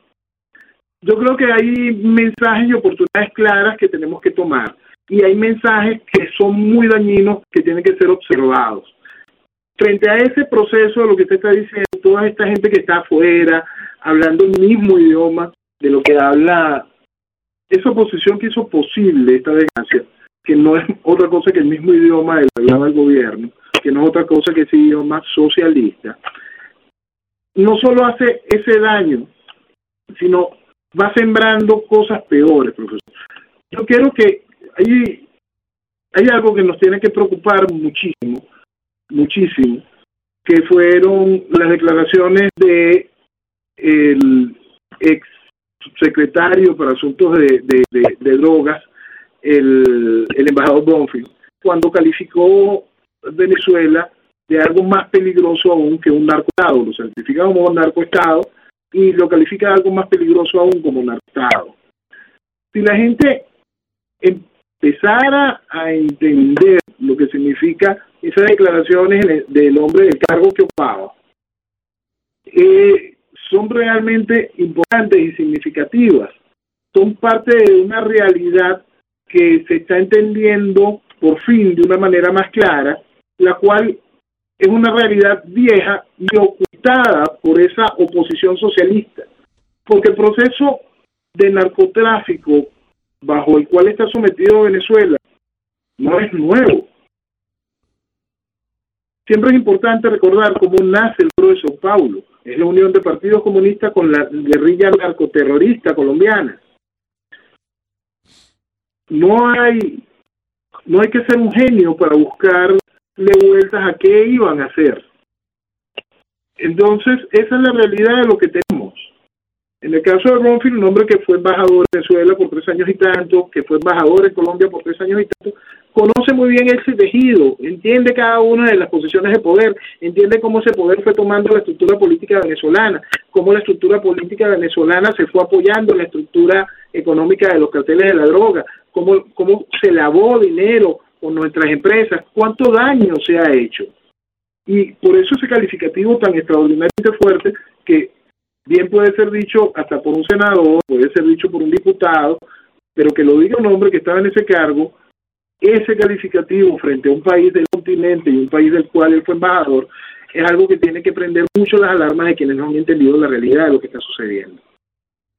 yo 1.01 1.17
creo 1.19 1.37
que 1.37 1.53
hay 1.53 1.93
mensajes 1.93 2.69
y 2.69 2.73
oportunidades 2.73 3.33
claras 3.35 3.77
que 3.77 3.89
tenemos 3.89 4.21
que 4.21 4.31
tomar 4.31 4.75
y 5.09 5.23
hay 5.23 5.35
mensajes 5.35 6.01
que 6.13 6.29
son 6.37 6.55
muy 6.55 6.89
dañinos 6.89 7.43
que 7.51 7.63
tienen 7.63 7.85
que 7.85 7.97
ser 7.97 8.09
observados. 8.09 8.95
Frente 9.77 10.09
a 10.09 10.17
ese 10.17 10.45
proceso 10.47 11.01
de 11.01 11.07
lo 11.07 11.17
que 11.17 11.25
usted 11.25 11.37
está 11.37 11.51
diciendo, 11.51 11.85
toda 12.03 12.27
esta 12.27 12.47
gente 12.47 12.71
que 12.71 12.81
está 12.81 12.99
afuera, 12.99 13.65
hablando 14.01 14.45
el 14.45 14.59
mismo 14.61 14.99
idioma, 14.99 15.53
de 15.81 15.91
lo 15.91 16.03
que 16.03 16.17
habla 16.17 16.87
esa 17.69 17.91
oposición 17.91 18.39
que 18.39 18.47
hizo 18.47 18.69
posible 18.69 19.37
esta 19.37 19.53
desgracia, 19.53 20.05
que 20.45 20.55
no 20.55 20.77
es 20.77 20.85
otra 21.03 21.29
cosa 21.29 21.51
que 21.51 21.59
el 21.59 21.67
mismo 21.67 21.93
idioma 21.93 22.37
del 22.37 22.49
del 22.55 22.93
gobierno, 22.93 23.51
que 23.83 23.91
no 23.91 24.03
es 24.03 24.09
otra 24.09 24.27
cosa 24.27 24.55
que 24.55 24.63
ese 24.63 24.77
idioma 24.77 25.23
socialista, 25.35 26.19
no 27.57 27.77
solo 27.79 28.07
hace 28.07 28.43
ese 28.47 28.79
daño, 28.79 29.27
sino 30.19 30.51
va 31.01 31.13
sembrando 31.15 31.83
cosas 31.83 32.23
peores, 32.25 32.75
profesor. 32.75 33.01
Yo 33.71 33.85
quiero 33.87 34.13
que 34.13 34.45
hay, 34.77 35.29
hay 36.13 36.27
algo 36.33 36.55
que 36.55 36.63
nos 36.63 36.79
tiene 36.79 37.01
que 37.01 37.11
preocupar 37.11 37.71
muchísimo, 37.73 38.47
muchísimo, 39.11 39.83
que 40.45 40.63
fueron 40.63 41.45
las 41.51 41.71
declaraciones 41.71 42.51
de 42.57 43.11
el 43.77 44.57
ex 45.01 45.27
subsecretario 45.81 46.77
para 46.77 46.93
asuntos 46.93 47.37
de, 47.39 47.83
drogas, 48.21 48.83
el, 49.43 50.27
el 50.35 50.49
embajador 50.49 50.85
Bonfield, 50.85 51.31
cuando 51.63 51.91
calificó 51.91 52.85
Venezuela 53.33 54.11
de 54.49 54.61
algo 54.61 54.83
más 54.85 55.09
peligroso 55.09 55.73
aún 55.73 55.99
que 55.99 56.11
un 56.11 56.27
narcoestado, 56.27 56.85
lo 56.85 56.93
certifica 56.93 57.45
como 57.45 57.71
narcoestado 57.71 58.43
y 58.93 59.13
lo 59.13 59.29
califica 59.29 59.69
de 59.69 59.75
algo 59.75 59.91
más 59.91 60.07
peligroso 60.09 60.61
aún 60.61 60.83
como 60.83 61.03
narcoestado. 61.03 61.75
Si 62.73 62.81
la 62.81 62.97
gente 62.97 63.45
empezara 64.85 65.63
a 65.71 65.93
entender 65.93 66.79
lo 66.99 67.17
que 67.17 67.27
significa 67.29 68.05
esas 68.21 68.45
declaraciones 68.45 69.45
del 69.49 69.79
hombre 69.79 70.07
del 70.07 70.19
cargo 70.19 70.53
que 70.53 70.63
ocupaba, 70.63 71.13
eh, 72.45 73.17
son 73.51 73.71
realmente 73.71 74.51
importantes 74.59 75.19
y 75.19 75.33
significativas. 75.33 76.31
Son 76.95 77.15
parte 77.15 77.57
de 77.57 77.81
una 77.81 78.01
realidad 78.03 78.85
que 79.27 79.65
se 79.67 79.77
está 79.77 79.99
entendiendo 79.99 81.03
por 81.19 81.41
fin 81.41 81.75
de 81.75 81.83
una 81.83 81.97
manera 81.97 82.31
más 82.31 82.51
clara, 82.51 83.01
la 83.39 83.55
cual 83.55 83.99
es 84.59 84.69
una 84.69 84.95
realidad 84.95 85.43
vieja 85.47 86.05
y 86.19 86.37
ocultada 86.37 87.25
por 87.43 87.61
esa 87.61 87.87
oposición 87.99 88.57
socialista. 88.57 89.23
Porque 89.85 90.11
el 90.11 90.17
proceso 90.17 90.81
de 91.35 91.51
narcotráfico 91.51 92.69
bajo 93.25 93.59
el 93.59 93.69
cual 93.69 93.89
está 93.89 94.07
sometido 94.09 94.63
Venezuela 94.63 95.17
no 95.99 96.21
es 96.21 96.33
nuevo. 96.33 96.89
Siempre 99.27 99.51
es 99.51 99.57
importante 99.57 100.11
recordar 100.11 100.59
cómo 100.59 100.77
nace 100.85 101.23
el 101.23 101.31
Pro 101.35 101.49
de 101.49 101.61
Sao 101.61 101.77
Paulo 101.77 102.23
es 102.45 102.59
la 102.59 102.67
unión 102.67 102.93
de 102.93 103.01
partidos 103.01 103.43
comunistas 103.43 103.93
con 103.93 104.13
la 104.13 104.29
guerrilla 104.31 104.91
narcoterrorista 104.91 105.95
colombiana. 105.95 106.61
No 109.09 109.49
hay, 109.49 110.05
no 110.85 111.01
hay 111.01 111.09
que 111.09 111.25
ser 111.25 111.39
un 111.39 111.51
genio 111.51 111.97
para 111.97 112.17
buscarle 112.17 112.79
vueltas 113.47 113.89
a 113.89 113.97
qué 113.99 114.27
iban 114.27 114.61
a 114.61 114.67
hacer. 114.67 115.05
Entonces, 116.57 117.21
esa 117.33 117.57
es 117.57 117.63
la 117.63 117.73
realidad 117.73 118.23
de 118.23 118.27
lo 118.27 118.37
que 118.37 118.49
tenemos. 118.49 118.84
En 119.85 119.93
el 119.93 120.01
caso 120.01 120.31
de 120.31 120.37
Ronfield, 120.37 120.79
un 120.79 120.85
hombre 120.85 121.05
que 121.05 121.19
fue 121.19 121.37
embajador 121.37 121.85
en 121.85 122.01
Venezuela 122.01 122.35
por 122.35 122.49
tres 122.49 122.67
años 122.71 122.89
y 122.89 122.95
tanto, 122.95 123.51
que 123.53 123.65
fue 123.65 123.77
embajador 123.77 124.27
en 124.27 124.33
Colombia 124.33 124.71
por 124.71 124.83
tres 124.83 124.99
años 125.03 125.21
y 125.21 125.27
tanto, 125.27 125.59
conoce 125.93 126.33
muy 126.33 126.49
bien 126.49 126.69
ese 126.69 126.93
tejido, 126.97 127.55
entiende 127.59 128.15
cada 128.15 128.41
una 128.41 128.71
de 128.71 128.79
las 128.79 128.89
posiciones 128.89 129.35
de 129.35 129.41
poder, 129.41 129.77
entiende 130.01 130.41
cómo 130.41 130.61
ese 130.61 130.73
poder 130.73 131.03
fue 131.03 131.13
tomando 131.13 131.51
la 131.51 131.59
estructura 131.59 131.99
política 131.99 132.41
venezolana, 132.41 133.03
cómo 133.31 133.53
la 133.53 133.59
estructura 133.59 134.01
política 134.01 134.49
venezolana 134.49 135.13
se 135.13 135.27
fue 135.27 135.43
apoyando 135.43 135.93
en 135.93 135.99
la 135.99 136.05
estructura 136.05 136.67
económica 136.91 137.53
de 137.53 137.61
los 137.61 137.69
carteles 137.69 138.11
de 138.11 138.15
la 138.15 138.25
droga, 138.25 138.65
cómo, 138.91 139.27
cómo 139.35 139.67
se 139.83 139.93
lavó 139.93 140.39
dinero 140.39 141.01
con 141.21 141.35
nuestras 141.35 141.71
empresas, 141.71 142.25
cuánto 142.33 142.73
daño 142.73 143.17
se 143.23 143.39
ha 143.39 143.53
hecho. 143.53 143.85
Y 144.65 144.93
por 144.93 145.15
eso 145.15 145.35
ese 145.37 145.47
calificativo 145.47 146.17
tan 146.17 146.35
extraordinariamente 146.35 147.19
fuerte 147.21 147.53
que 147.85 148.14
bien 148.67 148.89
puede 148.89 149.15
ser 149.15 149.31
dicho 149.31 149.73
hasta 149.75 150.01
por 150.01 150.17
un 150.17 150.25
senador, 150.25 150.81
puede 150.87 151.11
ser 151.13 151.25
dicho 151.25 151.51
por 151.51 151.63
un 151.63 151.71
diputado, 151.71 152.39
pero 152.95 153.11
que 153.11 153.25
lo 153.25 153.39
diga 153.39 153.57
un 153.59 153.67
hombre 153.67 153.91
que 153.91 153.99
estaba 153.99 154.21
en 154.21 154.27
ese 154.27 154.45
cargo, 154.45 154.95
ese 155.61 155.97
calificativo 155.97 156.79
frente 156.79 157.09
a 157.09 157.13
un 157.13 157.23
país 157.23 157.53
del 157.53 157.67
continente 157.73 158.31
y 158.31 158.37
un 158.37 158.49
país 158.49 158.73
del 158.73 158.89
cual 158.89 159.15
él 159.15 159.23
fue 159.25 159.35
embajador, 159.35 159.89
es 160.33 160.51
algo 160.51 160.67
que 160.67 160.79
tiene 160.79 161.03
que 161.03 161.13
prender 161.13 161.45
mucho 161.57 161.77
las 161.77 161.93
alarmas 161.93 162.27
de 162.27 162.35
quienes 162.35 162.57
no 162.57 162.67
han 162.67 162.77
entendido 162.77 163.17
la 163.17 163.29
realidad 163.29 163.67
de 163.67 163.73
lo 163.73 163.81
que 163.81 163.87
está 163.87 164.01
sucediendo. 164.01 164.61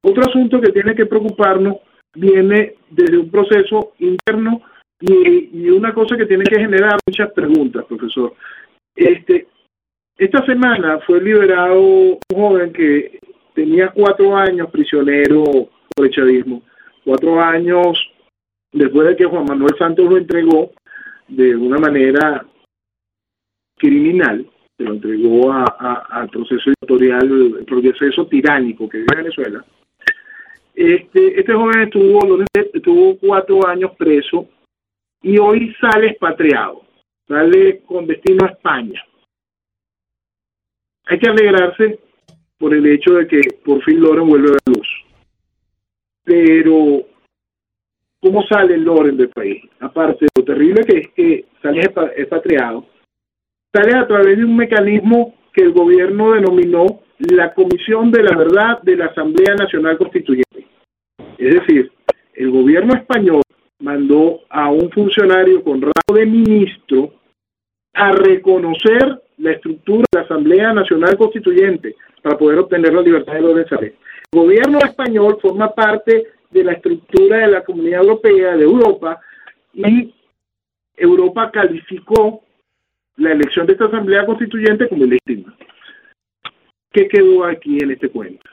Otro 0.02 0.22
asunto 0.22 0.60
que 0.60 0.72
tiene 0.72 0.94
que 0.94 1.06
preocuparnos 1.06 1.76
viene 2.14 2.74
desde 2.90 3.18
un 3.18 3.30
proceso 3.30 3.92
interno 3.98 4.62
y, 5.00 5.68
una 5.68 5.92
cosa 5.92 6.16
que 6.16 6.26
tiene 6.26 6.44
que 6.44 6.58
generar 6.58 6.98
muchas 7.06 7.30
preguntas, 7.32 7.84
profesor. 7.84 8.34
Este, 8.94 9.46
esta 10.16 10.44
semana 10.46 11.00
fue 11.00 11.20
liberado 11.20 11.82
un 11.82 12.18
joven 12.34 12.72
que 12.72 13.15
tenía 13.56 13.88
cuatro 13.88 14.36
años 14.36 14.70
prisionero 14.70 15.42
por 15.94 16.06
el 16.06 16.12
chavismo, 16.12 16.62
cuatro 17.02 17.40
años 17.40 17.98
después 18.70 19.08
de 19.08 19.16
que 19.16 19.24
Juan 19.24 19.46
Manuel 19.46 19.74
Santos 19.78 20.08
lo 20.08 20.18
entregó 20.18 20.72
de 21.26 21.56
una 21.56 21.78
manera 21.78 22.46
criminal, 23.78 24.46
se 24.76 24.84
lo 24.84 24.92
entregó 24.92 25.50
al 25.50 26.28
proceso 26.28 26.70
editorial, 26.70 27.64
proceso 27.66 28.26
tiránico 28.26 28.88
que 28.88 28.98
vive 28.98 29.08
en 29.12 29.18
Venezuela. 29.24 29.64
Este, 30.74 31.40
este 31.40 31.54
joven 31.54 31.90
estuvo 32.74 33.16
cuatro 33.18 33.66
años 33.66 33.92
preso 33.96 34.46
y 35.22 35.38
hoy 35.38 35.74
sale 35.80 36.08
expatriado, 36.08 36.82
sale 37.26 37.80
con 37.86 38.06
destino 38.06 38.44
a 38.44 38.50
España. 38.50 39.02
Hay 41.06 41.18
que 41.18 41.30
alegrarse 41.30 42.05
por 42.58 42.74
el 42.74 42.86
hecho 42.86 43.14
de 43.14 43.26
que 43.26 43.40
por 43.64 43.82
fin 43.84 44.00
Loren 44.00 44.28
vuelve 44.28 44.48
a 44.48 44.52
la 44.52 44.72
luz. 44.74 44.88
Pero, 46.24 47.06
¿cómo 48.20 48.42
sale 48.46 48.76
Loren 48.78 49.16
del 49.16 49.28
país? 49.28 49.62
Aparte, 49.80 50.26
lo 50.36 50.44
terrible 50.44 50.84
que 50.84 50.98
es 50.98 51.08
que 51.10 51.44
sale 51.62 51.82
expatriado, 52.16 52.86
sale 53.72 53.96
a 53.96 54.06
través 54.06 54.36
de 54.38 54.44
un 54.44 54.56
mecanismo 54.56 55.34
que 55.52 55.62
el 55.62 55.72
gobierno 55.72 56.32
denominó 56.32 57.00
la 57.18 57.54
Comisión 57.54 58.10
de 58.10 58.22
la 58.22 58.36
Verdad 58.36 58.82
de 58.82 58.96
la 58.96 59.06
Asamblea 59.06 59.54
Nacional 59.54 59.96
Constituyente. 59.96 60.66
Es 61.38 61.54
decir, 61.54 61.92
el 62.34 62.50
gobierno 62.50 62.94
español 62.94 63.42
mandó 63.80 64.40
a 64.50 64.70
un 64.70 64.90
funcionario 64.90 65.62
con 65.62 65.80
rango 65.80 66.14
de 66.14 66.26
ministro 66.26 67.12
a 67.94 68.12
reconocer 68.12 69.22
la 69.38 69.52
estructura 69.52 70.04
de 70.10 70.18
la 70.18 70.24
Asamblea 70.24 70.72
Nacional 70.72 71.16
Constituyente 71.16 71.94
para 72.26 72.38
poder 72.38 72.58
obtener 72.58 72.92
la 72.92 73.02
libertad 73.02 73.34
de 73.34 73.40
los 73.40 73.70
El 73.70 73.94
gobierno 74.32 74.80
español 74.80 75.38
forma 75.40 75.72
parte 75.72 76.26
de 76.50 76.64
la 76.64 76.72
estructura 76.72 77.38
de 77.38 77.46
la 77.46 77.62
Comunidad 77.62 78.00
Europea, 78.00 78.56
de 78.56 78.64
Europa, 78.64 79.20
y 79.72 80.12
Europa 80.96 81.52
calificó 81.52 82.42
la 83.14 83.30
elección 83.30 83.64
de 83.64 83.74
esta 83.74 83.84
Asamblea 83.84 84.26
Constituyente 84.26 84.88
como 84.88 85.04
ilegítima. 85.04 85.56
¿Qué 86.90 87.06
quedó 87.06 87.44
aquí 87.44 87.78
en 87.80 87.92
este 87.92 88.08
cuento? 88.08 88.50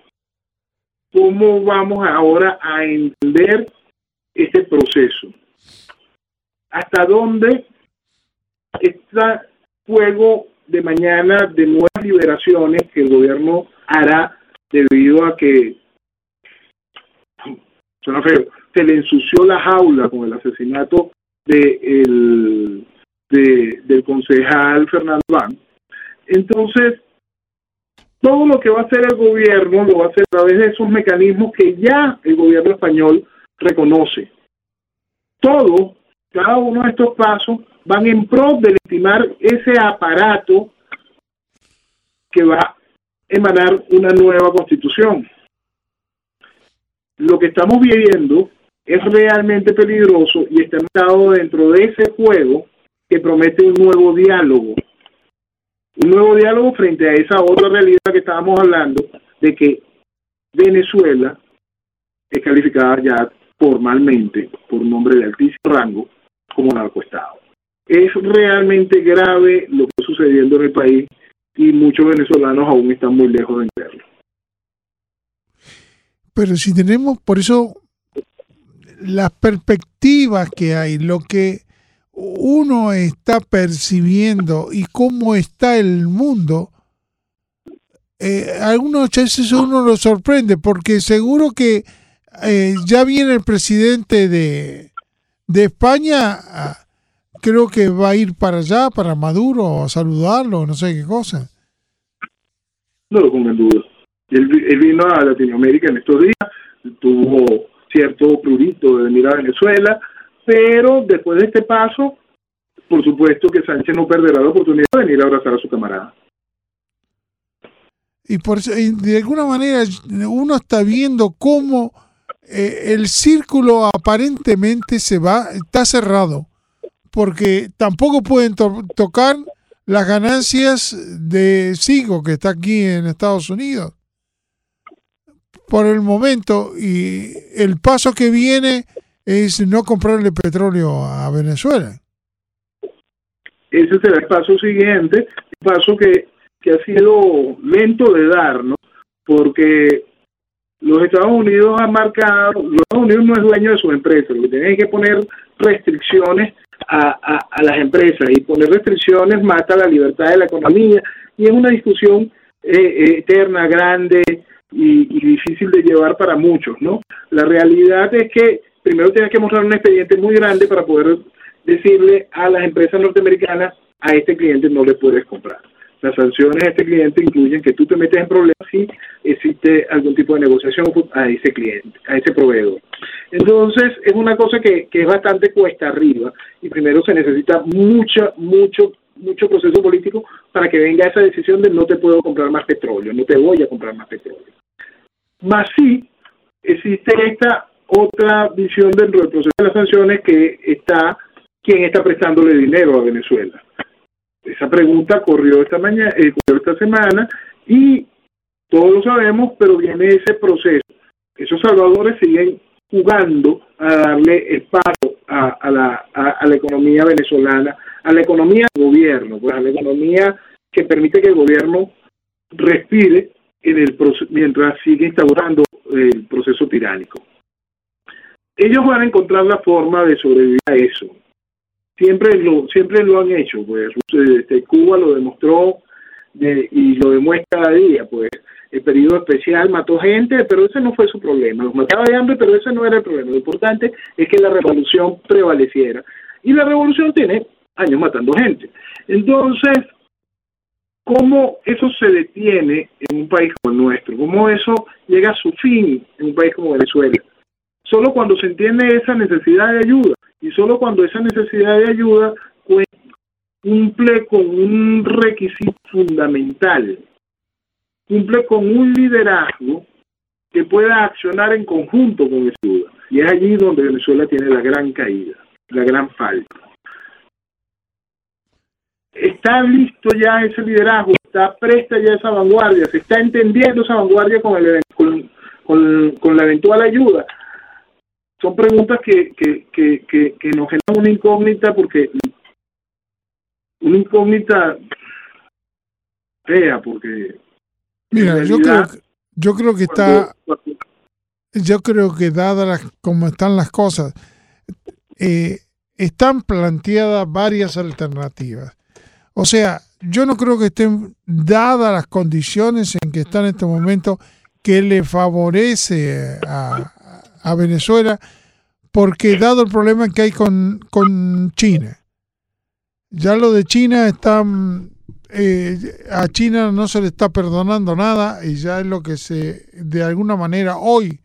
¿Cómo 1.11 1.63
vamos 1.63 2.07
ahora 2.07 2.59
a 2.61 2.83
entender 2.83 3.73
este 4.35 4.65
proceso? 4.65 5.33
¿Hasta 6.69 7.05
dónde 7.05 7.65
está 8.79 9.47
fuego 9.83 10.52
de 10.67 10.81
mañana 10.81 11.37
de 11.53 11.65
nuevas 11.65 12.03
liberaciones 12.03 12.83
que 12.93 13.01
el 13.01 13.09
gobierno 13.09 13.67
hará 13.87 14.37
debido 14.71 15.25
a 15.25 15.35
que 15.35 15.77
suena 18.01 18.21
feo, 18.21 18.47
se 18.73 18.83
le 18.83 18.95
ensució 18.95 19.45
la 19.45 19.59
jaula 19.59 20.09
con 20.09 20.25
el 20.25 20.33
asesinato 20.33 21.11
de 21.45 21.79
el, 21.81 22.87
del 23.29 24.03
concejal 24.03 24.89
Fernando 24.89 25.21
Van. 25.29 25.57
Entonces, 26.25 27.01
todo 28.21 28.45
lo 28.45 28.59
que 28.59 28.69
va 28.69 28.81
a 28.81 28.83
hacer 28.83 29.01
el 29.01 29.17
gobierno 29.17 29.83
lo 29.83 29.99
va 29.99 30.05
a 30.05 30.09
hacer 30.09 30.23
a 30.23 30.37
través 30.37 30.57
de 30.57 30.67
esos 30.67 30.89
mecanismos 30.89 31.51
que 31.51 31.75
ya 31.75 32.19
el 32.23 32.35
gobierno 32.35 32.71
español 32.71 33.25
reconoce. 33.57 34.31
Todo, 35.39 35.95
cada 36.31 36.57
uno 36.57 36.83
de 36.83 36.89
estos 36.89 37.15
pasos 37.15 37.59
van 37.85 38.07
en 38.07 38.25
pro 38.27 38.59
de 38.59 38.71
legitimar 38.71 39.27
ese 39.39 39.73
aparato 39.79 40.71
que 42.31 42.43
va 42.43 42.57
a 42.57 42.75
emanar 43.27 43.83
una 43.91 44.09
nueva 44.09 44.51
constitución. 44.51 45.27
Lo 47.17 47.37
que 47.37 47.47
estamos 47.47 47.79
viviendo 47.79 48.49
es 48.85 49.03
realmente 49.05 49.73
peligroso 49.73 50.45
y 50.49 50.63
está 50.63 50.77
entrado 50.77 51.31
dentro 51.31 51.71
de 51.71 51.83
ese 51.83 52.11
juego 52.11 52.67
que 53.09 53.19
promete 53.19 53.65
un 53.65 53.75
nuevo 53.75 54.13
diálogo. 54.13 54.75
Un 55.95 56.09
nuevo 56.09 56.35
diálogo 56.35 56.73
frente 56.73 57.07
a 57.07 57.13
esa 57.13 57.41
otra 57.41 57.69
realidad 57.69 58.11
que 58.11 58.19
estábamos 58.19 58.59
hablando 58.59 59.03
de 59.39 59.55
que 59.55 59.83
Venezuela 60.53 61.37
es 62.31 62.43
calificada 62.43 63.01
ya 63.03 63.31
formalmente 63.59 64.49
por 64.67 64.81
un 64.81 64.89
nombre 64.89 65.17
de 65.17 65.25
altísimo 65.25 65.59
rango 65.65 66.09
como 66.55 66.71
narcoestado 66.71 67.42
es 67.87 68.13
realmente 68.13 69.01
grave 69.01 69.67
lo 69.69 69.85
que 69.85 69.91
está 69.97 70.05
sucediendo 70.05 70.55
en 70.57 70.61
el 70.63 70.71
país 70.71 71.07
y 71.55 71.71
muchos 71.71 72.05
venezolanos 72.05 72.67
aún 72.67 72.91
están 72.91 73.15
muy 73.15 73.27
lejos 73.27 73.59
de 73.59 73.63
entenderlo. 73.65 74.03
Pero 76.33 76.55
si 76.55 76.73
tenemos, 76.73 77.19
por 77.19 77.37
eso, 77.37 77.75
las 78.99 79.31
perspectivas 79.31 80.49
que 80.49 80.75
hay, 80.75 80.97
lo 80.97 81.19
que 81.19 81.61
uno 82.11 82.91
está 82.91 83.39
percibiendo 83.39 84.69
y 84.71 84.85
cómo 84.85 85.35
está 85.35 85.77
el 85.77 86.07
mundo, 86.07 86.71
eh, 88.17 88.57
algunas 88.61 89.09
veces 89.11 89.51
uno 89.51 89.83
lo 89.83 89.97
sorprende, 89.97 90.57
porque 90.57 91.01
seguro 91.01 91.51
que 91.51 91.83
eh, 92.41 92.75
ya 92.85 93.03
viene 93.03 93.33
el 93.33 93.41
presidente 93.41 94.27
de, 94.27 94.91
de 95.47 95.63
España 95.65 96.39
creo 97.43 97.67
que 97.67 97.89
va 97.89 98.11
a 98.11 98.15
ir 98.15 98.33
para 98.33 98.57
allá, 98.59 98.89
para 98.89 99.15
Maduro, 99.15 99.83
a 99.83 99.89
saludarlo, 99.89 100.65
no 100.65 100.73
sé 100.73 100.93
qué 100.93 101.05
cosa. 101.05 101.49
No 103.09 103.19
lo 103.19 103.31
pongo 103.31 103.49
en 103.49 103.57
duda. 103.57 103.81
Él, 104.29 104.47
vino 104.79 105.03
a 105.05 105.23
Latinoamérica 105.23 105.91
en 105.91 105.97
estos 105.97 106.21
días, 106.21 106.97
tuvo 106.99 107.45
cierto 107.91 108.41
prurito 108.41 108.97
de 108.97 109.03
venir 109.03 109.27
a 109.27 109.35
Venezuela, 109.35 109.99
pero 110.45 111.05
después 111.07 111.39
de 111.39 111.47
este 111.47 111.61
paso, 111.61 112.17
por 112.87 113.03
supuesto 113.03 113.49
que 113.49 113.61
Sánchez 113.61 113.95
no 113.95 114.07
perderá 114.07 114.41
la 114.41 114.49
oportunidad 114.49 114.85
de 114.93 115.05
venir 115.05 115.21
a 115.21 115.27
abrazar 115.27 115.53
a 115.53 115.57
su 115.57 115.69
camarada. 115.69 116.13
Y 118.25 118.37
por 118.37 118.59
de 118.61 119.17
alguna 119.17 119.45
manera 119.45 119.83
uno 120.29 120.55
está 120.55 120.81
viendo 120.81 121.35
cómo 121.37 121.91
eh, 122.41 122.93
el 122.93 123.07
círculo 123.07 123.85
aparentemente 123.85 124.97
se 124.99 125.19
va, 125.19 125.51
está 125.51 125.83
cerrado 125.83 126.47
porque 127.13 127.67
tampoco 127.77 128.23
pueden 128.23 128.55
tocar 128.55 129.35
las 129.85 130.07
ganancias 130.07 130.95
de 131.29 131.75
Sigo, 131.75 132.23
que 132.23 132.33
está 132.33 132.49
aquí 132.49 132.81
en 132.81 133.05
Estados 133.05 133.51
Unidos. 133.51 133.93
Por 135.67 135.85
el 135.85 136.01
momento, 136.01 136.71
y 136.75 137.33
el 137.55 137.79
paso 137.79 138.13
que 138.13 138.31
viene 138.31 138.85
es 139.25 139.65
no 139.65 139.83
comprarle 139.83 140.31
petróleo 140.31 141.05
a 141.05 141.29
Venezuela. 141.29 141.91
Ese 143.69 143.99
será 143.99 144.19
el 144.19 144.27
paso 144.27 144.57
siguiente, 144.57 145.19
el 145.19 145.73
paso 145.73 145.95
que, 145.95 146.29
que 146.61 146.71
ha 146.71 146.83
sido 146.83 147.57
lento 147.63 148.11
de 148.11 148.27
dar, 148.27 148.63
¿no? 148.63 148.75
Porque 149.23 150.05
los 150.79 151.03
Estados 151.03 151.31
Unidos 151.31 151.79
han 151.79 151.91
marcado, 151.91 152.53
los 152.63 152.81
Estados 152.81 153.05
Unidos 153.05 153.25
no 153.25 153.33
es 153.33 153.41
dueño 153.41 153.71
de 153.71 153.77
sus 153.77 153.93
empresas, 153.93 154.35
lo 154.35 154.41
que 154.43 154.49
tienen 154.49 154.77
que 154.77 154.87
poner 154.87 155.25
restricciones 155.59 156.53
a, 156.87 157.39
las 157.61 157.77
empresas 157.77 158.29
y 158.29 158.41
poner 158.41 158.69
restricciones 158.69 159.43
mata 159.43 159.75
la 159.75 159.87
libertad 159.87 160.29
de 160.29 160.37
la 160.37 160.45
economía 160.45 161.01
y 161.37 161.45
es 161.45 161.51
una 161.51 161.69
discusión 161.69 162.31
eh, 162.63 162.71
eh, 162.71 163.17
eterna, 163.19 163.67
grande 163.67 164.21
y, 164.71 165.25
difícil 165.25 165.71
de 165.71 165.83
llevar 165.83 166.17
para 166.17 166.35
muchos, 166.35 166.75
¿no? 166.81 167.01
La 167.29 167.45
realidad 167.45 168.13
es 168.13 168.31
que 168.31 168.61
primero 168.81 169.11
tienes 169.11 169.31
que 169.31 169.39
mostrar 169.39 169.65
un 169.65 169.73
expediente 169.73 170.17
muy 170.17 170.35
grande 170.35 170.67
para 170.67 170.85
poder 170.85 171.17
decirle 171.63 172.27
a 172.31 172.49
las 172.49 172.63
empresas 172.63 172.99
norteamericanas 172.99 173.73
a 173.99 174.13
este 174.13 174.35
cliente 174.35 174.69
no 174.69 174.83
le 174.83 174.95
puedes 174.95 175.25
comprar. 175.25 175.59
Las 176.03 176.15
sanciones 176.15 176.61
a 176.65 176.69
este 176.71 176.83
cliente 176.83 177.23
incluyen 177.23 177.61
que 177.61 177.71
tú 177.71 177.85
te 177.85 177.95
metes 177.95 178.19
en 178.21 178.27
problemas 178.27 178.57
si 178.69 178.85
existe 179.23 179.87
algún 179.89 180.13
tipo 180.13 180.33
de 180.33 180.41
negociación 180.41 180.85
a 181.13 181.29
ese 181.29 181.53
cliente, 181.53 181.97
a 182.07 182.17
ese 182.17 182.33
proveedor. 182.33 182.81
Entonces, 183.31 183.93
es 184.03 184.11
una 184.11 184.35
cosa 184.35 184.59
que, 184.59 184.89
que 184.91 185.03
es 185.03 185.07
bastante 185.07 185.53
cuesta 185.53 185.87
arriba 185.87 186.33
y 186.61 186.67
primero 186.67 187.01
se 187.05 187.13
necesita 187.13 187.63
mucho, 187.65 188.33
mucho, 188.35 188.91
mucho 189.15 189.47
proceso 189.47 189.81
político 189.81 190.25
para 190.51 190.69
que 190.69 190.77
venga 190.77 191.07
esa 191.07 191.21
decisión 191.21 191.61
de 191.61 191.69
no 191.69 191.85
te 191.85 191.95
puedo 191.95 192.21
comprar 192.21 192.51
más 192.51 192.65
petróleo, 192.65 193.13
no 193.13 193.23
te 193.23 193.37
voy 193.37 193.63
a 193.63 193.69
comprar 193.69 193.95
más 193.95 194.09
petróleo. 194.09 194.43
Más 195.39 195.69
sí, 195.77 196.03
existe 196.63 197.13
esta 197.27 197.67
otra 197.87 198.49
visión 198.49 198.91
dentro 198.91 199.21
del 199.21 199.29
proceso 199.29 199.51
de 199.57 199.63
las 199.63 199.73
sanciones 199.73 200.19
que 200.19 200.59
está 200.65 201.17
quién 201.61 201.85
está 201.85 202.03
prestándole 202.03 202.57
dinero 202.57 202.99
a 202.99 203.03
Venezuela. 203.05 203.63
Esa 204.43 204.69
pregunta 204.69 205.23
corrió 205.23 205.61
esta 205.61 205.77
mañana, 205.77 206.13
eh, 206.17 206.33
corrió 206.45 206.61
esta 206.61 206.75
semana 206.77 207.27
y 207.65 208.05
todos 208.69 208.91
lo 208.91 209.03
sabemos, 209.03 209.53
pero 209.57 209.77
viene 209.77 210.07
ese 210.07 210.33
proceso. 210.33 210.81
Esos 211.35 211.61
salvadores 211.61 212.17
siguen 212.19 212.59
jugando 212.89 213.61
a 213.77 213.95
darle 213.95 214.55
espacio 214.55 215.17
a, 215.27 215.71
la, 215.71 216.05
a, 216.13 216.45
la 216.45 216.55
economía 216.55 217.05
venezolana, 217.05 217.75
a 218.03 218.13
la 218.13 218.21
economía 218.21 218.67
del 218.73 218.85
gobierno, 218.85 219.39
pues 219.39 219.53
a 219.55 219.61
la 219.61 219.69
economía 219.69 220.39
que 220.71 220.83
permite 220.83 221.21
que 221.21 221.29
el 221.29 221.35
gobierno 221.35 221.91
respire 222.51 223.31
en 223.61 223.77
el 223.77 223.97
mientras 224.29 224.79
sigue 224.83 225.07
instaurando 225.07 225.63
el 225.91 226.25
proceso 226.25 226.67
tiránico. 226.67 227.21
Ellos 228.55 228.85
van 228.85 229.01
a 229.01 229.05
encontrar 229.05 229.45
la 229.45 229.57
forma 229.59 230.03
de 230.03 230.17
sobrevivir 230.17 230.59
a 230.67 230.75
eso. 230.75 231.07
Siempre 231.97 232.37
lo, 232.39 232.67
siempre 232.69 233.03
lo 233.03 233.19
han 233.19 233.31
hecho, 233.31 233.63
pues 233.65 233.91
este, 234.11 234.63
Cuba 234.63 234.97
lo 234.97 235.13
demostró 235.13 235.77
y 236.35 236.95
lo 236.95 237.11
demuestra 237.11 237.61
cada 237.61 237.75
día, 237.75 238.05
pues 238.05 238.31
el 238.73 238.81
periodo 238.81 239.17
especial 239.17 239.69
mató 239.69 239.99
gente, 239.99 240.43
pero 240.45 240.65
ese 240.65 240.81
no 240.81 240.95
fue 240.95 241.07
su 241.07 241.19
problema. 241.19 241.63
Los 241.63 241.75
mataba 241.75 242.05
de 242.05 242.15
hambre, 242.15 242.35
pero 242.35 242.55
ese 242.55 242.71
no 242.73 242.83
era 242.83 242.97
el 242.97 243.03
problema. 243.03 243.29
Lo 243.29 243.37
importante 243.37 243.91
es 244.17 244.27
que 244.27 244.41
la 244.41 244.49
revolución 244.49 245.19
prevaleciera. 245.27 246.03
Y 246.41 246.53
la 246.53 246.65
revolución 246.65 247.13
tiene 247.13 247.45
años 247.75 247.99
matando 247.99 248.33
gente. 248.33 248.71
Entonces, 249.07 249.77
¿cómo 251.03 251.57
eso 251.65 251.87
se 251.99 252.07
detiene 252.07 252.89
en 252.99 253.21
un 253.21 253.29
país 253.29 253.53
como 253.61 253.75
el 253.75 253.83
nuestro? 253.83 254.17
¿Cómo 254.17 254.49
eso 254.49 254.73
llega 255.07 255.29
a 255.29 255.35
su 255.35 255.51
fin 255.61 256.03
en 256.17 256.25
un 256.25 256.35
país 256.35 256.55
como 256.55 256.71
Venezuela? 256.71 257.13
Solo 257.83 258.11
cuando 258.11 258.35
se 258.37 258.47
entiende 258.47 258.87
esa 258.87 259.13
necesidad 259.13 259.71
de 259.73 259.79
ayuda 259.85 260.15
y 260.43 260.51
solo 260.51 260.77
cuando 260.77 261.05
esa 261.05 261.21
necesidad 261.21 261.79
de 261.79 261.91
ayuda 261.91 262.33
cumple 263.61 264.25
con 264.25 264.41
un 264.41 265.05
requisito 265.05 265.73
fundamental 265.89 266.99
cumple 268.05 268.45
con 268.45 268.67
un 268.77 268.91
liderazgo 268.91 269.85
que 270.51 270.65
pueda 270.65 271.05
accionar 271.05 271.53
en 271.53 271.63
conjunto 271.63 272.29
con 272.29 272.47
esa 272.47 272.57
ayuda. 272.61 272.91
Y 273.09 273.21
es 273.21 273.31
allí 273.31 273.55
donde 273.55 273.83
Venezuela 273.83 274.27
tiene 274.27 274.49
la 274.49 274.61
gran 274.61 274.91
caída, 274.91 275.37
la 275.69 275.83
gran 275.85 276.09
falta. 276.09 276.55
Está 279.13 279.61
listo 279.63 280.09
ya 280.21 280.43
ese 280.43 280.61
liderazgo, 280.61 281.13
está 281.23 281.55
presta 281.55 281.97
ya 281.99 282.15
esa 282.15 282.31
vanguardia, 282.31 282.85
se 282.87 282.97
está 282.97 283.19
entendiendo 283.19 283.83
esa 283.83 283.95
vanguardia 283.95 284.41
con, 284.41 284.57
el, 284.57 284.81
con, 285.63 286.37
la 286.37 286.43
eventual 286.43 286.81
ayuda. 286.81 287.25
Son 288.43 288.57
preguntas 288.57 288.99
que, 289.05 289.31
que, 289.31 289.67
que, 289.71 290.05
que, 290.05 290.35
que 290.37 290.49
nos 290.49 290.67
generan 290.69 290.99
una 290.99 291.09
incógnita 291.09 291.73
porque 291.73 292.11
una 293.79 293.97
incógnita 293.97 294.77
fea 296.45 296.81
porque 296.81 297.39
Mira, 298.11 298.43
yo 298.43 298.59
creo, 298.59 298.85
yo 299.33 299.55
creo 299.55 299.75
que 299.75 299.83
está, 299.85 300.35
yo 301.53 301.79
creo 301.79 302.13
que 302.13 302.31
dadas 302.31 302.67
las, 302.67 302.91
como 302.99 303.27
están 303.27 303.55
las 303.55 303.71
cosas, 303.71 304.13
eh, 305.17 305.59
están 305.95 306.41
planteadas 306.41 307.25
varias 307.31 307.77
alternativas. 307.77 308.75
O 309.33 309.45
sea, 309.45 309.81
yo 310.01 310.25
no 310.25 310.35
creo 310.35 310.59
que 310.59 310.65
estén 310.65 311.15
dadas 311.25 311.93
las 311.93 312.07
condiciones 312.07 312.97
en 313.01 313.09
que 313.09 313.21
están 313.21 313.45
en 313.45 313.51
este 313.51 313.65
momento 313.65 314.19
que 314.61 314.81
le 314.81 315.03
favorece 315.03 316.39
a, 316.45 316.93
a 317.43 317.55
Venezuela, 317.55 318.19
porque 318.91 319.37
dado 319.37 319.61
el 319.63 319.69
problema 319.69 320.09
que 320.09 320.23
hay 320.23 320.31
con, 320.31 320.79
con 320.89 321.51
China, 321.51 321.99
ya 323.11 323.35
lo 323.35 323.51
de 323.51 323.63
China 323.63 324.07
está 324.07 324.43
eh, 325.35 326.05
a 326.11 326.27
China 326.27 326.71
no 326.71 326.87
se 326.87 327.01
le 327.01 327.07
está 327.07 327.29
perdonando 327.29 327.95
nada 327.95 328.45
y 328.45 328.53
ya 328.53 328.79
es 328.79 328.85
lo 328.85 329.01
que 329.01 329.17
se, 329.17 329.67
de 329.73 330.03
alguna 330.03 330.35
manera, 330.35 330.77
hoy, 330.77 331.21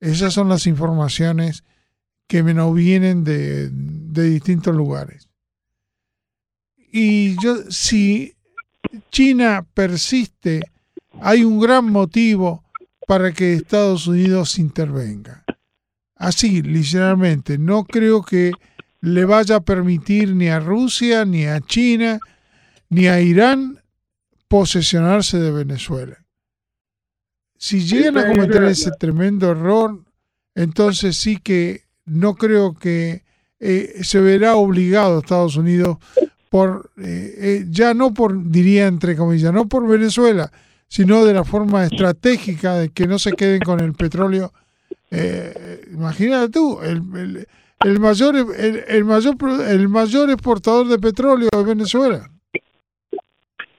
esas 0.00 0.32
son 0.32 0.48
las 0.48 0.66
informaciones 0.66 1.62
que 2.26 2.42
me 2.42 2.54
nos 2.54 2.74
vienen 2.74 3.24
de, 3.24 3.68
de 3.70 4.30
distintos 4.30 4.74
lugares. 4.74 5.28
Y 6.90 7.36
yo, 7.42 7.70
si 7.70 8.34
China 9.10 9.66
persiste, 9.74 10.62
hay 11.20 11.44
un 11.44 11.60
gran 11.60 11.92
motivo 11.92 12.64
para 13.06 13.32
que 13.32 13.54
Estados 13.54 14.06
Unidos 14.06 14.58
intervenga. 14.58 15.44
Así, 16.16 16.62
literalmente, 16.62 17.58
no 17.58 17.84
creo 17.84 18.22
que 18.22 18.52
le 19.00 19.24
vaya 19.24 19.56
a 19.56 19.64
permitir 19.64 20.34
ni 20.34 20.48
a 20.48 20.60
Rusia 20.60 21.24
ni 21.24 21.46
a 21.46 21.60
China 21.60 22.20
ni 22.88 23.08
a 23.08 23.20
Irán 23.20 23.80
posesionarse 24.48 25.38
de 25.38 25.50
Venezuela. 25.50 26.24
Si 27.56 27.80
llegan 27.80 28.18
a 28.18 28.28
cometer 28.28 28.64
ese 28.64 28.90
tremendo 28.98 29.50
error, 29.50 30.04
entonces 30.54 31.16
sí 31.16 31.38
que 31.38 31.84
no 32.04 32.34
creo 32.34 32.74
que 32.74 33.24
eh, 33.60 34.00
se 34.02 34.20
verá 34.20 34.56
obligado 34.56 35.20
Estados 35.20 35.56
Unidos 35.56 35.98
por, 36.50 36.90
eh, 36.98 37.34
eh, 37.38 37.66
ya 37.70 37.94
no 37.94 38.12
por, 38.12 38.50
diría 38.50 38.86
entre 38.86 39.16
comillas, 39.16 39.52
no 39.54 39.68
por 39.68 39.88
Venezuela, 39.88 40.52
sino 40.92 41.24
de 41.24 41.32
la 41.32 41.42
forma 41.42 41.84
estratégica 41.84 42.74
de 42.74 42.90
que 42.90 43.06
no 43.06 43.18
se 43.18 43.32
queden 43.32 43.60
con 43.60 43.80
el 43.80 43.94
petróleo. 43.94 44.50
imagínate 45.90 46.52
tú, 46.52 46.80
el, 46.82 47.46
el, 47.82 47.98
mayor, 47.98 48.34
el, 48.36 49.04
mayor, 49.06 49.34
el 49.70 49.88
mayor 49.88 50.28
exportador 50.28 50.88
de 50.88 50.98
petróleo 50.98 51.48
de 51.50 51.64
Venezuela. 51.64 52.28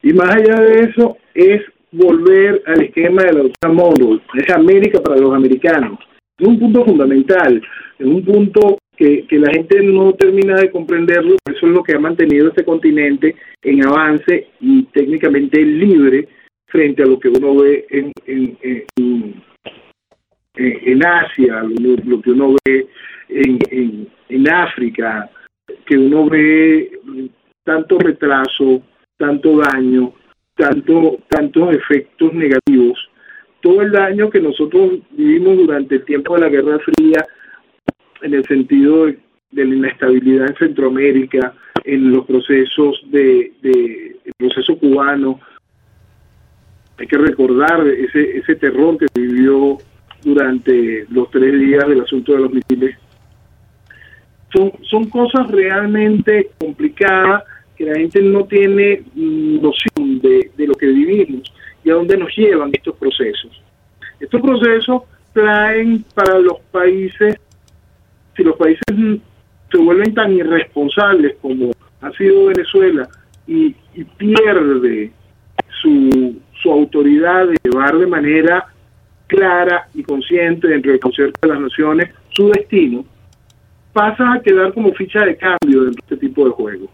Y 0.02 0.12
más 0.14 0.32
allá 0.32 0.60
de 0.60 0.90
eso, 0.90 1.18
es 1.36 1.62
volver 1.92 2.64
al 2.66 2.82
esquema 2.82 3.22
de 3.26 3.52
la 3.62 3.70
Monroe, 3.70 4.20
es 4.34 4.50
América 4.50 5.00
para 5.00 5.22
los 5.22 5.36
americanos. 5.36 6.00
Es 6.40 6.48
un 6.48 6.58
punto 6.58 6.84
fundamental, 6.84 7.62
es 8.00 8.08
un 8.08 8.26
punto 8.26 8.80
que, 8.98 9.28
que 9.28 9.38
la 9.38 9.52
gente 9.54 9.84
no 9.84 10.14
termina 10.14 10.56
de 10.56 10.72
comprenderlo, 10.72 11.36
eso 11.46 11.68
es 11.68 11.74
lo 11.74 11.84
que 11.84 11.96
ha 11.96 12.00
mantenido 12.00 12.48
este 12.48 12.66
continente 12.66 13.36
en 13.62 13.86
avance 13.86 14.48
y 14.60 14.82
técnicamente 14.86 15.62
libre 15.62 16.28
frente 16.74 17.04
a 17.04 17.06
lo 17.06 17.20
que 17.20 17.30
uno 17.30 17.56
ve 17.56 17.86
en, 17.92 18.12
en, 18.26 18.58
en, 20.56 21.06
Asia, 21.06 21.62
lo, 21.62 22.20
que 22.20 22.32
uno 22.32 22.56
ve 22.66 22.88
en, 23.30 24.10
en, 24.28 24.50
África, 24.52 25.30
que 25.86 25.96
uno 25.96 26.28
ve 26.28 27.00
tanto 27.64 28.00
retraso, 28.00 28.82
tanto 29.18 29.58
daño, 29.58 30.14
tanto, 30.56 31.20
tantos 31.30 31.76
efectos 31.76 32.34
negativos, 32.34 33.08
todo 33.62 33.84
el 33.84 33.92
daño 33.92 34.32
que 34.32 34.42
nosotros 34.42 34.94
vivimos 35.12 35.58
durante 35.58 35.96
el 35.96 36.06
tiempo 36.06 36.34
de 36.34 36.42
la 36.42 36.50
Guerra 36.50 36.80
Fría, 36.80 37.24
en 38.24 38.34
el 38.34 38.44
sentido 38.46 39.06
de, 39.06 39.20
la 39.52 39.76
inestabilidad 39.76 40.50
en 40.50 40.56
Centroamérica, 40.56 41.54
en 41.84 42.10
los 42.12 42.26
procesos 42.26 43.00
de, 43.12 43.54
de 43.62 44.16
proceso 44.40 44.76
cubano, 44.80 45.40
hay 47.04 47.08
que 47.08 47.18
recordar 47.18 47.86
ese, 47.86 48.38
ese 48.38 48.56
terror 48.56 48.98
que 48.98 49.08
vivió 49.14 49.78
durante 50.24 51.06
los 51.10 51.30
tres 51.32 51.60
días 51.60 51.86
del 51.86 52.02
asunto 52.02 52.32
de 52.32 52.40
los 52.40 52.54
misiles. 52.54 52.98
Son, 54.54 54.72
son 54.84 55.10
cosas 55.10 55.52
realmente 55.52 56.52
complicadas 56.58 57.44
que 57.76 57.86
la 57.86 57.96
gente 57.96 58.22
no 58.22 58.46
tiene 58.46 59.04
mm, 59.16 59.62
noción 59.62 60.22
de, 60.22 60.50
lo 60.66 60.76
que 60.76 60.86
vivimos 60.86 61.54
y 61.84 61.90
a 61.90 61.96
dónde 61.96 62.18
nos 62.18 62.34
llevan 62.38 62.70
estos 62.72 62.96
procesos. 62.96 63.62
Estos 64.22 64.40
procesos 64.40 65.04
traen 65.34 66.06
para 66.14 66.40
los 66.40 66.60
países, 66.72 67.36
si 68.38 68.44
los 68.44 68.56
países 68.56 68.82
se 69.70 69.78
vuelven 69.78 70.14
tan 70.14 70.32
irresponsables 70.32 71.36
como 71.42 71.72
ha 72.00 72.12
sido 72.12 72.46
Venezuela 72.46 73.10
y, 73.46 73.76
pierde 74.18 75.12
su, 75.82 76.36
su 76.64 76.72
autoridad 76.72 77.48
de 77.48 77.58
llevar 77.64 77.98
de 77.98 78.08
manera 78.08 78.66
clara 79.28 79.88
y 79.94 80.02
consciente 80.04 80.68
dentro 80.68 80.92
del 80.92 81.00
concierto 81.00 81.38
de 81.42 81.50
las 81.50 81.60
naciones 81.60 82.10
su 82.30 82.50
destino, 82.50 83.06
pasa 83.92 84.34
a 84.34 84.42
quedar 84.42 84.74
como 84.74 84.94
ficha 84.94 85.26
de 85.26 85.36
cambio 85.36 85.84
dentro 85.84 86.04
de 86.08 86.16
este 86.16 86.28
tipo 86.28 86.46
de 86.46 86.52
juegos. 86.52 86.90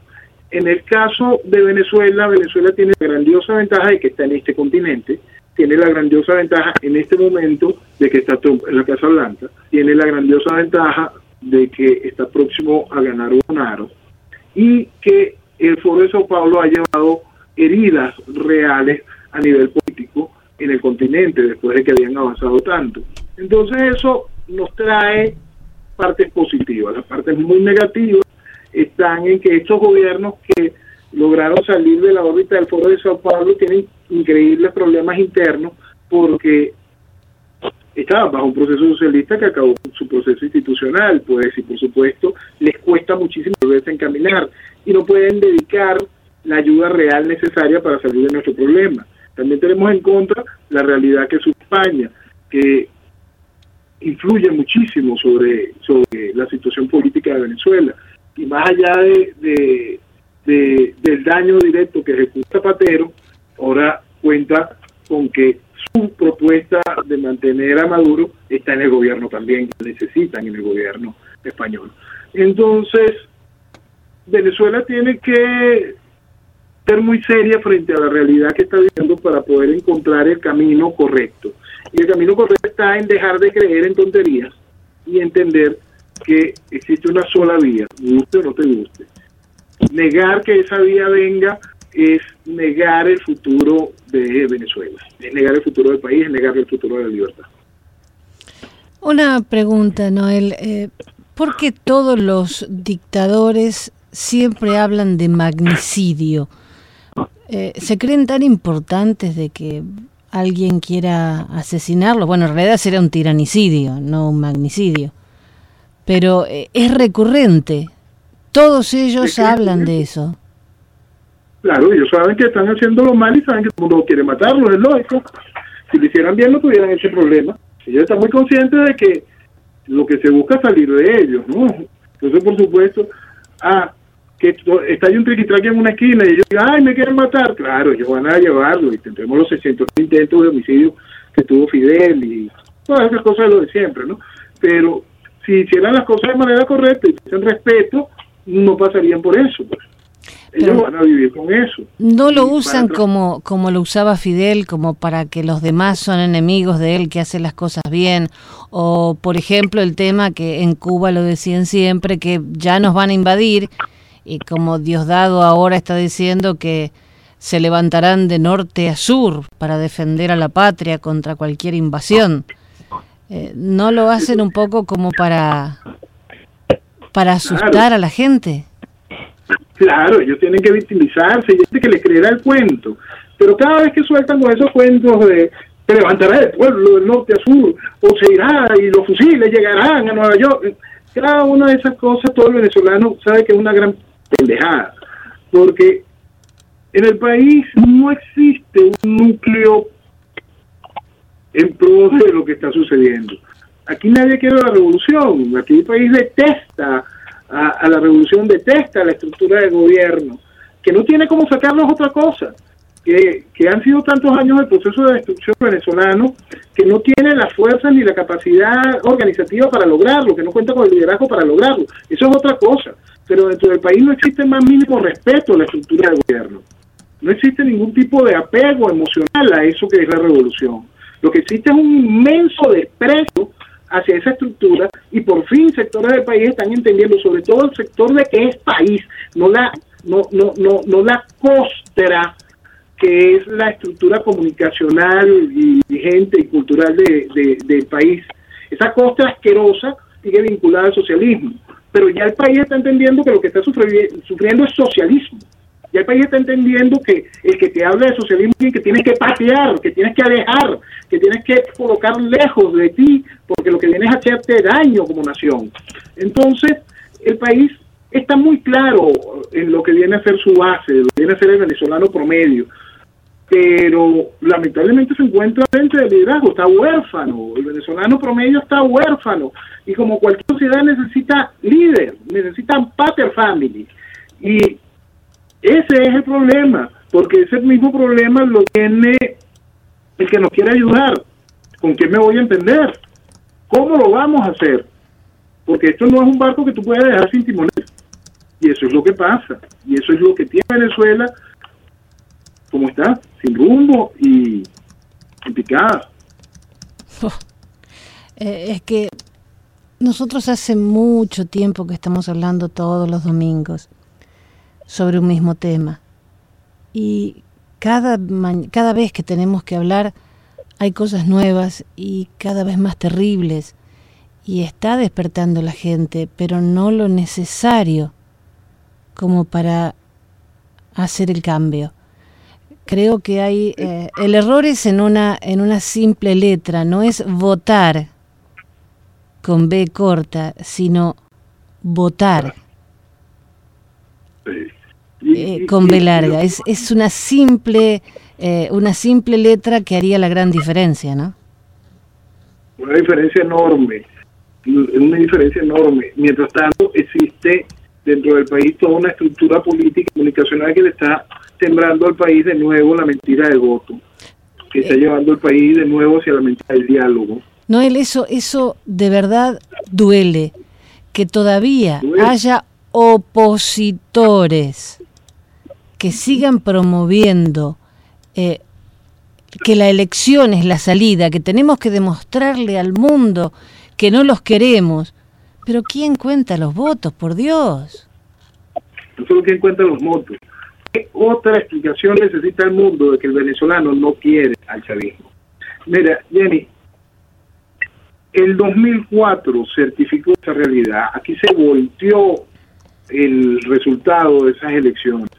En 0.51 0.67
el 0.67 0.83
caso 0.83 1.39
de 1.43 1.61
Venezuela, 1.61 2.27
Venezuela 2.27 2.71
tiene 2.71 2.93
la 2.99 3.07
grandiosa 3.07 3.53
ventaja 3.53 3.89
de 3.89 3.99
que 3.99 4.07
está 4.07 4.25
en 4.25 4.33
este 4.33 4.55
continente, 4.55 5.19
tiene 5.55 5.77
la 5.77 5.87
grandiosa 5.89 6.33
ventaja 6.33 6.73
en 6.81 6.95
este 6.95 7.17
momento 7.17 7.77
de 7.99 8.09
que 8.09 8.17
está 8.19 8.39
en 8.43 8.77
la 8.77 8.83
Casa 8.83 9.07
Blanca, 9.07 9.47
tiene 9.69 9.93
la 9.93 10.05
grandiosa 10.05 10.55
ventaja 10.55 11.13
de 11.41 11.69
que 11.69 12.01
está 12.03 12.27
próximo 12.27 12.87
a 12.89 13.01
ganar 13.01 13.29
Bolsonaro 13.29 13.89
y 14.55 14.85
que 15.01 15.35
el 15.59 15.77
Foro 15.81 16.01
de 16.01 16.09
Sao 16.09 16.27
Paulo 16.27 16.61
ha 16.61 16.67
llevado 16.67 17.21
heridas 17.55 18.15
reales 18.27 19.03
a 19.31 19.39
nivel 19.39 19.69
político 19.69 20.31
en 20.57 20.71
el 20.71 20.81
continente 20.81 21.41
después 21.41 21.77
de 21.77 21.83
que 21.83 21.91
habían 21.91 22.17
avanzado 22.17 22.59
tanto. 22.59 23.01
Entonces 23.37 23.95
eso 23.95 24.29
nos 24.47 24.73
trae 24.75 25.35
partes 25.95 26.31
positivas. 26.31 26.95
Las 26.95 27.05
partes 27.05 27.37
muy 27.37 27.61
negativas 27.61 28.25
están 28.73 29.27
en 29.27 29.39
que 29.39 29.57
estos 29.57 29.79
gobiernos 29.79 30.35
que 30.55 30.73
lograron 31.13 31.63
salir 31.65 32.01
de 32.01 32.13
la 32.13 32.23
órbita 32.23 32.55
del 32.55 32.67
Foro 32.67 32.89
de 32.89 32.99
Sao 32.99 33.19
Paulo 33.19 33.55
tienen 33.55 33.87
increíbles 34.09 34.71
problemas 34.73 35.17
internos 35.17 35.73
porque 36.09 36.73
estaban 37.95 38.31
bajo 38.31 38.45
un 38.45 38.53
proceso 38.53 38.79
socialista 38.79 39.37
que 39.37 39.45
acabó 39.45 39.75
su 39.93 40.07
proceso 40.07 40.45
institucional, 40.45 41.21
pues, 41.21 41.57
y 41.57 41.61
por 41.61 41.77
supuesto 41.77 42.33
les 42.59 42.77
cuesta 42.79 43.15
muchísimo 43.15 43.55
volverse 43.61 43.89
a 43.89 43.93
encaminar 43.93 44.49
y 44.85 44.93
no 44.93 45.05
pueden 45.05 45.39
dedicar 45.39 45.97
la 46.43 46.57
ayuda 46.57 46.89
real 46.89 47.27
necesaria 47.27 47.81
para 47.81 47.99
salir 47.99 48.27
de 48.27 48.33
nuestro 48.33 48.53
problema. 48.53 49.05
También 49.39 49.61
tenemos 49.61 49.89
en 49.89 50.01
contra 50.01 50.43
la 50.69 50.83
realidad 50.83 51.29
que 51.29 51.37
es 51.37 51.47
España, 51.47 52.11
que 52.49 52.89
influye 54.01 54.51
muchísimo 54.51 55.17
sobre, 55.17 55.71
sobre 55.79 56.33
la 56.33 56.45
situación 56.47 56.89
política 56.89 57.33
de 57.33 57.43
Venezuela. 57.43 57.95
Y 58.35 58.45
más 58.45 58.69
allá 58.69 59.01
de, 59.01 59.97
de, 60.45 60.93
del 61.01 61.23
daño 61.23 61.57
directo 61.59 62.03
que 62.03 62.11
ejecuta 62.11 62.59
Zapatero, 62.59 63.13
ahora 63.57 64.01
cuenta 64.21 64.77
con 65.07 65.29
que 65.29 65.61
su 65.93 66.09
propuesta 66.09 66.81
de 67.05 67.15
mantener 67.15 67.79
a 67.79 67.87
Maduro 67.87 68.31
está 68.49 68.73
en 68.73 68.81
el 68.81 68.89
gobierno 68.89 69.29
también, 69.29 69.69
necesitan 69.81 70.47
en 70.47 70.55
el 70.55 70.63
gobierno 70.63 71.15
español. 71.45 71.93
Entonces, 72.33 73.13
Venezuela 74.25 74.83
tiene 74.83 75.17
que 75.19 75.95
ser 76.89 77.01
muy 77.03 77.21
seria 77.21 77.59
frente 77.59 77.93
a 77.93 77.99
la 77.99 78.09
realidad 78.09 78.51
que 78.51 78.63
está 78.63 78.77
viviendo 78.77 79.15
para 79.17 79.43
poder 79.43 79.69
encontrar 79.69 80.27
el 80.27 80.39
camino 80.39 80.91
correcto. 80.91 81.53
Y 81.93 82.01
el 82.01 82.07
camino 82.07 82.35
correcto 82.35 82.67
está 82.67 82.97
en 82.97 83.07
dejar 83.07 83.39
de 83.39 83.51
creer 83.51 83.85
en 83.85 83.93
tonterías 83.93 84.51
y 85.05 85.19
entender 85.19 85.77
que 86.25 86.55
existe 86.71 87.11
una 87.11 87.21
sola 87.31 87.57
vía, 87.61 87.85
guste 88.01 88.39
o 88.39 88.41
no 88.41 88.53
te 88.55 88.63
guste. 88.63 89.05
Negar 89.91 90.41
que 90.41 90.61
esa 90.61 90.79
vía 90.79 91.07
venga 91.09 91.59
es 91.93 92.21
negar 92.45 93.07
el 93.07 93.21
futuro 93.21 93.91
de 94.07 94.47
Venezuela, 94.47 94.99
es 95.19 95.31
negar 95.31 95.53
el 95.53 95.61
futuro 95.61 95.91
del 95.91 95.99
país, 95.99 96.25
es 96.25 96.31
negar 96.31 96.57
el 96.57 96.65
futuro 96.65 96.97
de 96.97 97.03
la 97.03 97.09
libertad. 97.09 97.45
Una 98.99 99.41
pregunta, 99.41 100.09
Noel. 100.09 100.55
Eh, 100.59 100.89
¿Por 101.35 101.55
qué 101.55 101.71
todos 101.71 102.19
los 102.19 102.65
dictadores 102.67 103.91
siempre 104.11 104.75
hablan 104.77 105.17
de 105.17 105.29
magnicidio? 105.29 106.49
Eh, 107.47 107.73
¿Se 107.77 107.97
creen 107.97 108.27
tan 108.27 108.43
importantes 108.43 109.35
de 109.35 109.49
que 109.49 109.83
alguien 110.31 110.79
quiera 110.79 111.41
asesinarlo? 111.53 112.27
Bueno, 112.27 112.45
en 112.45 112.53
realidad 112.53 112.77
sería 112.77 112.99
un 112.99 113.09
tiranicidio, 113.09 113.99
no 113.99 114.29
un 114.29 114.39
magnicidio. 114.39 115.11
Pero 116.05 116.45
eh, 116.45 116.69
es 116.73 116.93
recurrente. 116.93 117.87
Todos 118.51 118.93
ellos 118.93 119.37
hablan 119.39 119.85
de 119.85 120.01
eso. 120.01 120.35
Claro, 121.61 121.91
ellos 121.91 122.07
saben 122.09 122.35
que 122.35 122.45
están 122.45 122.67
haciéndolo 122.67 123.13
mal 123.13 123.35
y 123.35 123.41
saben 123.41 123.63
que 123.63 123.69
todo 123.69 123.87
el 123.87 123.91
mundo 123.91 124.05
quiere 124.05 124.23
matarlos, 124.23 124.69
es 124.71 124.79
lógico. 124.79 125.23
Si 125.91 125.97
lo 125.97 126.05
hicieran 126.05 126.35
bien 126.35 126.51
no 126.51 126.59
tuvieran 126.59 126.89
ese 126.91 127.09
problema. 127.09 127.57
Ellos 127.85 128.03
están 128.03 128.19
muy 128.19 128.29
conscientes 128.29 128.79
de 128.85 128.95
que 128.95 129.23
lo 129.87 130.05
que 130.05 130.19
se 130.19 130.29
busca 130.29 130.55
es 130.55 130.61
salir 130.61 130.91
de 130.91 131.21
ellos, 131.21 131.43
¿no? 131.47 131.67
Entonces, 132.13 132.43
por 132.43 132.57
supuesto, 132.57 133.07
ah, 133.61 133.91
que 134.39 134.55
está 134.87 135.07
ahí 135.07 135.17
un 135.17 135.25
triquitraque 135.25 135.67
en 135.67 135.77
una 135.77 135.91
esquina 135.91 136.23
y 136.25 136.33
ellos 136.33 136.45
digan, 136.49 136.69
ay, 136.69 136.81
me 136.81 136.95
quieren 136.95 137.15
matar. 137.15 137.55
Claro, 137.55 137.91
ellos 137.91 138.07
van 138.07 138.25
a 138.25 138.39
llevarlo 138.39 138.93
y 138.93 138.97
tendremos 138.97 139.37
los 139.37 139.49
600 139.49 139.87
intentos 139.97 140.41
de 140.41 140.47
homicidio 140.47 140.95
que 141.33 141.43
tuvo 141.43 141.67
Fidel 141.67 142.23
y 142.23 142.51
todas 142.85 143.11
esas 143.11 143.21
cosas 143.21 143.49
de 143.49 143.55
lo 143.55 143.61
de 143.61 143.71
siempre, 143.71 144.05
¿no? 144.05 144.19
Pero 144.59 145.03
si 145.45 145.53
hicieran 145.53 145.93
las 145.93 146.05
cosas 146.05 146.31
de 146.31 146.37
manera 146.37 146.65
correcta 146.65 147.09
y 147.09 147.13
tuviesen 147.13 147.49
respeto, 147.49 148.09
no 148.45 148.77
pasarían 148.77 149.21
por 149.21 149.37
eso, 149.37 149.63
pues. 149.65 149.79
Ellos 150.51 150.81
van 150.81 150.95
a 150.95 151.03
vivir 151.03 151.31
con 151.31 151.53
eso. 151.53 151.83
No 151.99 152.31
lo 152.31 152.47
usan 152.47 152.87
como, 152.87 153.41
como 153.41 153.69
lo 153.69 153.81
usaba 153.81 154.17
Fidel, 154.17 154.65
como 154.65 154.95
para 154.95 155.25
que 155.25 155.43
los 155.43 155.61
demás 155.61 155.99
son 155.99 156.19
enemigos 156.19 156.79
de 156.79 156.95
él, 156.95 157.07
que 157.07 157.19
hace 157.19 157.39
las 157.39 157.53
cosas 157.53 157.83
bien. 157.91 158.29
O, 158.71 159.15
por 159.19 159.37
ejemplo, 159.37 159.81
el 159.81 159.95
tema 159.95 160.31
que 160.31 160.63
en 160.63 160.73
Cuba 160.73 161.11
lo 161.11 161.21
decían 161.21 161.67
siempre, 161.67 162.17
que 162.17 162.41
ya 162.51 162.79
nos 162.79 162.95
van 162.95 163.11
a 163.11 163.13
invadir, 163.13 163.69
y 164.25 164.39
como 164.39 164.79
Diosdado 164.79 165.43
ahora 165.43 165.75
está 165.75 165.95
diciendo 165.95 166.55
que 166.55 166.91
se 167.37 167.59
levantarán 167.59 168.27
de 168.27 168.39
norte 168.39 168.89
a 168.89 168.95
sur 168.95 169.43
para 169.57 169.77
defender 169.77 170.31
a 170.31 170.35
la 170.35 170.49
patria 170.49 170.97
contra 170.97 171.35
cualquier 171.35 171.73
invasión. 171.73 172.43
Eh, 173.29 173.53
¿No 173.55 173.91
lo 173.91 174.09
hacen 174.09 174.41
un 174.41 174.51
poco 174.51 174.85
como 174.85 175.11
para, 175.11 175.79
para 177.13 177.33
asustar 177.33 177.93
a 177.93 177.97
la 177.97 178.09
gente? 178.09 178.65
Claro, 179.75 180.19
ellos 180.19 180.37
tienen 180.39 180.61
que 180.61 180.71
victimizarse, 180.71 181.53
y 181.53 181.57
gente 181.57 181.79
que 181.79 181.89
les 181.89 182.03
creerá 182.03 182.29
el 182.29 182.41
cuento. 182.41 182.97
Pero 183.37 183.55
cada 183.55 183.83
vez 183.83 183.93
que 183.93 184.03
sueltan 184.03 184.41
con 184.41 184.51
esos 184.51 184.69
cuentos 184.71 185.25
de 185.25 185.49
se 185.87 185.95
levantará 185.95 186.39
el 186.39 186.51
pueblo 186.51 186.95
del 186.95 187.07
norte 187.07 187.33
a 187.33 187.43
sur, 187.43 187.73
o 188.01 188.07
se 188.19 188.33
irá 188.33 188.67
y 188.77 188.91
los 188.91 189.07
fusiles 189.07 189.51
llegarán 189.51 190.07
a 190.07 190.13
Nueva 190.13 190.35
York, 190.37 190.75
cada 191.15 191.43
una 191.45 191.67
de 191.67 191.77
esas 191.77 191.95
cosas 191.95 192.31
todo 192.35 192.47
el 192.49 192.55
venezolano 192.55 193.17
sabe 193.23 193.43
que 193.43 193.53
es 193.53 193.57
una 193.57 193.73
gran 193.73 193.95
pendejada, 194.29 194.93
porque 195.51 196.03
en 196.93 197.05
el 197.05 197.17
país 197.17 197.65
no 197.75 198.11
existe 198.11 198.91
un 199.03 199.17
núcleo 199.17 199.87
en 201.53 201.73
pro 201.75 202.09
de 202.09 202.33
lo 202.33 202.45
que 202.45 202.53
está 202.53 202.71
sucediendo. 202.71 203.33
Aquí 203.85 204.09
nadie 204.09 204.37
quiere 204.37 204.55
la 204.55 204.69
revolución, 204.69 205.57
aquí 205.57 205.79
el 205.79 205.85
país 205.85 206.11
detesta 206.11 207.03
a, 207.49 207.89
la 207.89 207.99
revolución, 207.99 208.47
detesta 208.47 209.03
la 209.03 209.11
estructura 209.11 209.61
de 209.61 209.69
gobierno, 209.69 210.39
que 210.81 210.91
no 210.91 211.03
tiene 211.03 211.27
cómo 211.27 211.47
sacarlos 211.47 211.91
otra 211.91 212.09
cosa, 212.09 212.53
que, 213.03 213.45
que 213.53 213.67
han 213.67 213.83
sido 213.83 214.03
tantos 214.03 214.37
años 214.37 214.59
el 214.59 214.67
proceso 214.67 215.03
de 215.05 215.13
destrucción 215.13 215.55
venezolano, 215.59 216.35
que 216.75 216.85
no 216.85 216.99
tiene 216.99 217.35
la 217.35 217.49
fuerza 217.49 217.89
ni 217.89 218.03
la 218.03 218.13
capacidad 218.13 218.99
organizativa 219.03 219.69
para 219.69 219.87
lograrlo, 219.87 220.35
que 220.35 220.43
no 220.43 220.51
cuenta 220.51 220.73
con 220.73 220.85
el 220.85 220.91
liderazgo 220.91 221.27
para 221.27 221.45
lograrlo. 221.45 221.85
Eso 222.07 222.29
es 222.29 222.35
otra 222.35 222.57
cosa. 222.57 222.93
Pero 223.29 223.47
dentro 223.47 223.69
del 223.69 223.79
país 223.79 224.03
no 224.03 224.11
existe 224.11 224.43
más 224.43 224.65
mínimo 224.65 224.99
respeto 224.99 225.53
a 225.53 225.59
la 225.59 225.63
estructura 225.65 226.09
de 226.09 226.17
gobierno. 226.27 226.61
No 227.21 227.31
existe 227.31 227.63
ningún 227.63 227.93
tipo 227.93 228.25
de 228.25 228.35
apego 228.35 228.89
emocional 228.89 229.53
a 229.53 229.63
eso 229.63 229.87
que 229.87 230.01
es 230.01 230.09
la 230.09 230.19
revolución. 230.19 230.85
Lo 231.21 231.29
que 231.29 231.39
existe 231.39 231.69
es 231.69 231.75
un 231.75 232.05
inmenso 232.05 232.71
desprecio 232.71 233.51
hacia 233.89 234.17
esa 234.17 234.31
estructura 234.31 234.89
y 235.11 235.21
por 235.21 235.45
fin 235.47 235.71
sectores 235.73 236.11
del 236.11 236.23
país 236.23 236.49
están 236.49 236.73
entendiendo, 236.73 237.19
sobre 237.19 237.43
todo 237.43 237.69
el 237.69 237.75
sector 237.75 238.11
de 238.13 238.23
que 238.25 238.45
es 238.45 238.57
país, 238.57 239.01
no 239.35 239.47
la, 239.49 239.71
no, 240.05 240.23
no, 240.31 240.53
no, 240.57 240.81
no 240.87 241.03
la 241.03 241.23
costra 241.39 242.35
que 242.97 243.35
es 243.35 243.47
la 243.47 243.69
estructura 243.69 244.19
comunicacional 244.23 245.27
y 245.51 245.81
vigente 245.87 246.41
y 246.41 246.47
cultural 246.47 246.95
de, 246.95 247.57
del 247.63 247.85
país. 247.85 248.25
Esa 248.69 248.91
costra 248.93 249.29
asquerosa 249.29 249.95
sigue 250.21 250.41
vinculada 250.41 250.87
al 250.87 250.93
socialismo, 250.95 251.53
pero 251.91 252.09
ya 252.09 252.25
el 252.25 252.33
país 252.33 252.59
está 252.59 252.75
entendiendo 252.75 253.23
que 253.23 253.31
lo 253.31 253.41
que 253.41 253.47
está 253.47 253.61
sufriendo 253.63 254.65
es 254.65 254.75
socialismo 254.75 255.39
ya 255.91 256.01
el 256.01 256.05
país 256.05 256.23
está 256.23 256.37
entendiendo 256.37 256.99
que 257.01 257.25
el 257.43 257.57
que 257.57 257.69
te 257.69 257.83
habla 257.83 258.07
de 258.07 258.15
socialismo 258.15 258.53
es 258.59 258.73
que 258.73 258.79
tienes 258.79 259.03
que 259.03 259.13
patear, 259.13 259.79
que 259.81 259.91
tienes 259.91 260.15
que 260.15 260.21
alejar, 260.21 260.79
que 261.09 261.17
tienes 261.17 261.43
que 261.43 261.63
colocar 261.75 262.19
lejos 262.21 262.73
de 262.75 262.89
ti, 262.89 263.25
porque 263.47 263.71
lo 263.71 263.79
que 263.79 263.87
viene 263.87 264.05
es 264.05 264.15
hacerte 264.15 264.61
daño 264.61 265.03
como 265.05 265.23
nación. 265.23 265.71
Entonces, 266.15 266.77
el 267.25 267.37
país 267.37 267.71
está 268.11 268.35
muy 268.35 268.61
claro 268.61 269.11
en 269.51 269.71
lo 269.71 269.81
que 269.81 269.93
viene 269.93 270.15
a 270.15 270.23
ser 270.23 270.37
su 270.39 270.53
base, 270.53 270.93
lo 270.93 271.07
que 271.07 271.23
viene 271.23 271.33
a 271.33 271.39
ser 271.39 271.49
el 271.49 271.57
venezolano 271.57 272.05
promedio, 272.07 272.67
pero 273.49 274.29
lamentablemente 274.41 275.15
se 275.15 275.23
encuentra 275.23 275.65
dentro 275.71 275.99
del 275.99 276.09
liderazgo, 276.09 276.49
está 276.49 276.67
huérfano, 276.67 277.53
el 277.55 277.65
venezolano 277.65 278.19
promedio 278.19 278.59
está 278.59 278.83
huérfano, 278.83 279.51
y 279.89 279.95
como 279.95 280.19
cualquier 280.19 280.45
sociedad 280.47 280.83
necesita 280.83 281.51
líder, 281.63 282.15
necesita 282.31 282.75
pater 282.95 283.31
family, 283.31 283.87
y 284.39 284.77
ese 285.63 286.01
es 286.03 286.13
el 286.13 286.23
problema, 286.23 286.91
porque 287.09 287.41
ese 287.41 287.59
mismo 287.59 287.91
problema 287.91 288.45
lo 288.45 288.61
tiene 288.71 289.17
el 290.19 290.29
que 290.29 290.39
nos 290.39 290.51
quiere 290.51 290.73
ayudar. 290.73 291.13
¿Con 291.81 291.95
quién 291.95 292.11
me 292.11 292.19
voy 292.19 292.37
a 292.37 292.41
entender? 292.41 292.99
¿Cómo 293.67 293.97
lo 293.97 294.11
vamos 294.11 294.47
a 294.47 294.51
hacer? 294.51 294.85
Porque 295.65 295.87
esto 295.87 296.05
no 296.05 296.21
es 296.21 296.27
un 296.33 296.37
barco 296.37 296.63
que 296.63 296.73
tú 296.73 296.83
puedes 296.83 297.05
dejar 297.05 297.31
sin 297.31 297.43
timonel. 297.43 297.85
Y 298.59 298.69
eso 298.69 298.85
es 298.85 298.93
lo 298.93 299.03
que 299.03 299.13
pasa. 299.13 299.59
Y 299.87 299.95
eso 299.95 300.13
es 300.13 300.19
lo 300.19 300.35
que 300.35 300.45
tiene 300.45 300.65
Venezuela, 300.69 301.25
como 302.69 302.89
está, 302.89 303.19
sin 303.41 303.55
rumbo 303.55 304.13
y 304.19 304.61
en 305.47 305.53
picada. 305.55 306.09
Eh, 308.41 308.71
es 308.71 308.81
que 308.83 309.09
nosotros 309.99 310.47
hace 310.47 310.75
mucho 310.75 311.45
tiempo 311.45 311.85
que 311.85 311.93
estamos 311.93 312.29
hablando 312.29 312.69
todos 312.69 313.09
los 313.09 313.23
domingos 313.23 313.89
sobre 314.85 315.19
un 315.19 315.27
mismo 315.27 315.55
tema. 315.55 315.99
Y 316.93 317.43
cada, 317.79 318.17
cada 318.71 318.93
vez 318.93 319.11
que 319.11 319.23
tenemos 319.23 319.63
que 319.63 319.75
hablar, 319.75 320.13
hay 320.79 320.93
cosas 320.93 321.27
nuevas 321.27 321.83
y 321.95 322.29
cada 322.37 322.63
vez 322.63 322.77
más 322.77 322.95
terribles 322.97 323.75
y 324.45 324.63
está 324.63 324.95
despertando 324.95 325.61
la 325.61 325.73
gente, 325.73 326.29
pero 326.35 326.61
no 326.61 326.91
lo 326.91 327.09
necesario 327.09 328.13
como 329.13 329.43
para 329.43 329.95
hacer 330.95 331.29
el 331.29 331.41
cambio. 331.41 331.93
Creo 332.85 333.19
que 333.19 333.41
hay 333.41 333.75
eh, 333.77 334.09
el 334.17 334.33
error 334.33 334.65
es 334.65 334.85
en 334.87 335.01
una 335.01 335.37
en 335.39 335.61
una 335.61 335.79
simple 335.79 336.33
letra, 336.33 336.85
no 336.85 337.03
es 337.03 337.23
votar 337.27 338.07
con 339.41 339.69
B 339.69 339.87
corta, 339.91 340.53
sino 340.61 341.15
votar 341.81 342.53
eh, 345.21 345.65
con 345.67 345.87
B 345.87 346.01
larga. 346.01 346.41
Es, 346.41 346.61
es 346.65 346.91
una 346.91 347.09
simple 347.09 348.01
eh, 348.41 348.69
una 348.71 348.93
simple 348.93 349.37
letra 349.37 349.81
que 349.81 349.97
haría 349.97 350.17
la 350.17 350.29
gran 350.29 350.49
diferencia, 350.49 351.13
¿no? 351.13 351.33
Una 352.77 352.93
diferencia 352.93 353.43
enorme, 353.43 354.05
una 354.65 355.17
diferencia 355.17 355.61
enorme. 355.61 356.13
Mientras 356.15 356.47
tanto, 356.53 356.91
existe 356.93 357.65
dentro 358.05 358.35
del 358.35 358.45
país 358.45 358.77
toda 358.77 358.95
una 358.95 359.09
estructura 359.09 359.61
política 359.61 360.09
y 360.09 360.13
comunicacional 360.13 360.73
que 360.73 360.83
le 360.83 360.89
está 360.89 361.25
sembrando 361.59 362.07
al 362.07 362.15
país 362.15 362.45
de 362.45 362.55
nuevo 362.55 362.95
la 362.95 363.05
mentira 363.05 363.49
del 363.49 363.59
voto, 363.59 363.99
que 364.71 364.79
está 364.79 364.93
eh. 364.93 364.99
llevando 364.99 365.33
al 365.33 365.39
país 365.39 365.75
de 365.75 365.85
nuevo 365.85 366.19
hacia 366.19 366.31
la 366.31 366.41
mentira 366.41 366.75
del 366.75 366.87
diálogo. 366.87 367.41
Noel, 367.69 367.95
eso, 367.97 368.25
eso 368.27 368.75
de 368.85 369.09
verdad 369.11 369.59
duele, 369.91 370.51
que 371.13 371.27
todavía 371.27 372.01
haya 372.25 372.65
opositores 372.91 374.23
que 375.99 376.11
sigan 376.11 376.61
promoviendo 376.61 377.77
eh, 378.33 378.61
que 379.63 379.75
la 379.75 379.87
elección 379.87 380.55
es 380.55 380.65
la 380.65 380.79
salida, 380.79 381.29
que 381.29 381.39
tenemos 381.39 381.77
que 381.77 381.91
demostrarle 381.91 382.79
al 382.79 382.93
mundo 382.93 383.53
que 383.97 384.09
no 384.09 384.23
los 384.23 384.41
queremos. 384.41 385.13
Pero 385.63 385.83
¿quién 385.83 386.15
cuenta 386.15 386.57
los 386.57 386.73
votos, 386.73 387.13
por 387.13 387.35
Dios? 387.35 388.09
No 389.15 389.27
solo 389.27 389.43
quién 389.43 389.59
cuenta 389.59 389.83
los 389.83 390.01
votos. 390.01 390.37
¿Qué 390.91 391.07
otra 391.13 391.59
explicación 391.59 392.15
necesita 392.15 392.63
el 392.63 392.71
mundo 392.71 393.11
de 393.11 393.19
que 393.19 393.27
el 393.27 393.33
venezolano 393.33 393.93
no 393.93 394.13
quiere 394.13 394.55
al 394.65 394.81
chavismo? 394.83 395.29
Mira, 395.85 396.19
Jenny, 396.31 396.67
el 398.33 398.57
2004 398.57 399.65
certificó 399.75 400.33
esa 400.41 400.53
realidad. 400.53 401.05
Aquí 401.13 401.35
se 401.35 401.53
volteó 401.53 402.45
el 403.09 403.59
resultado 403.61 404.45
de 404.45 404.51
esas 404.51 404.71
elecciones 404.71 405.29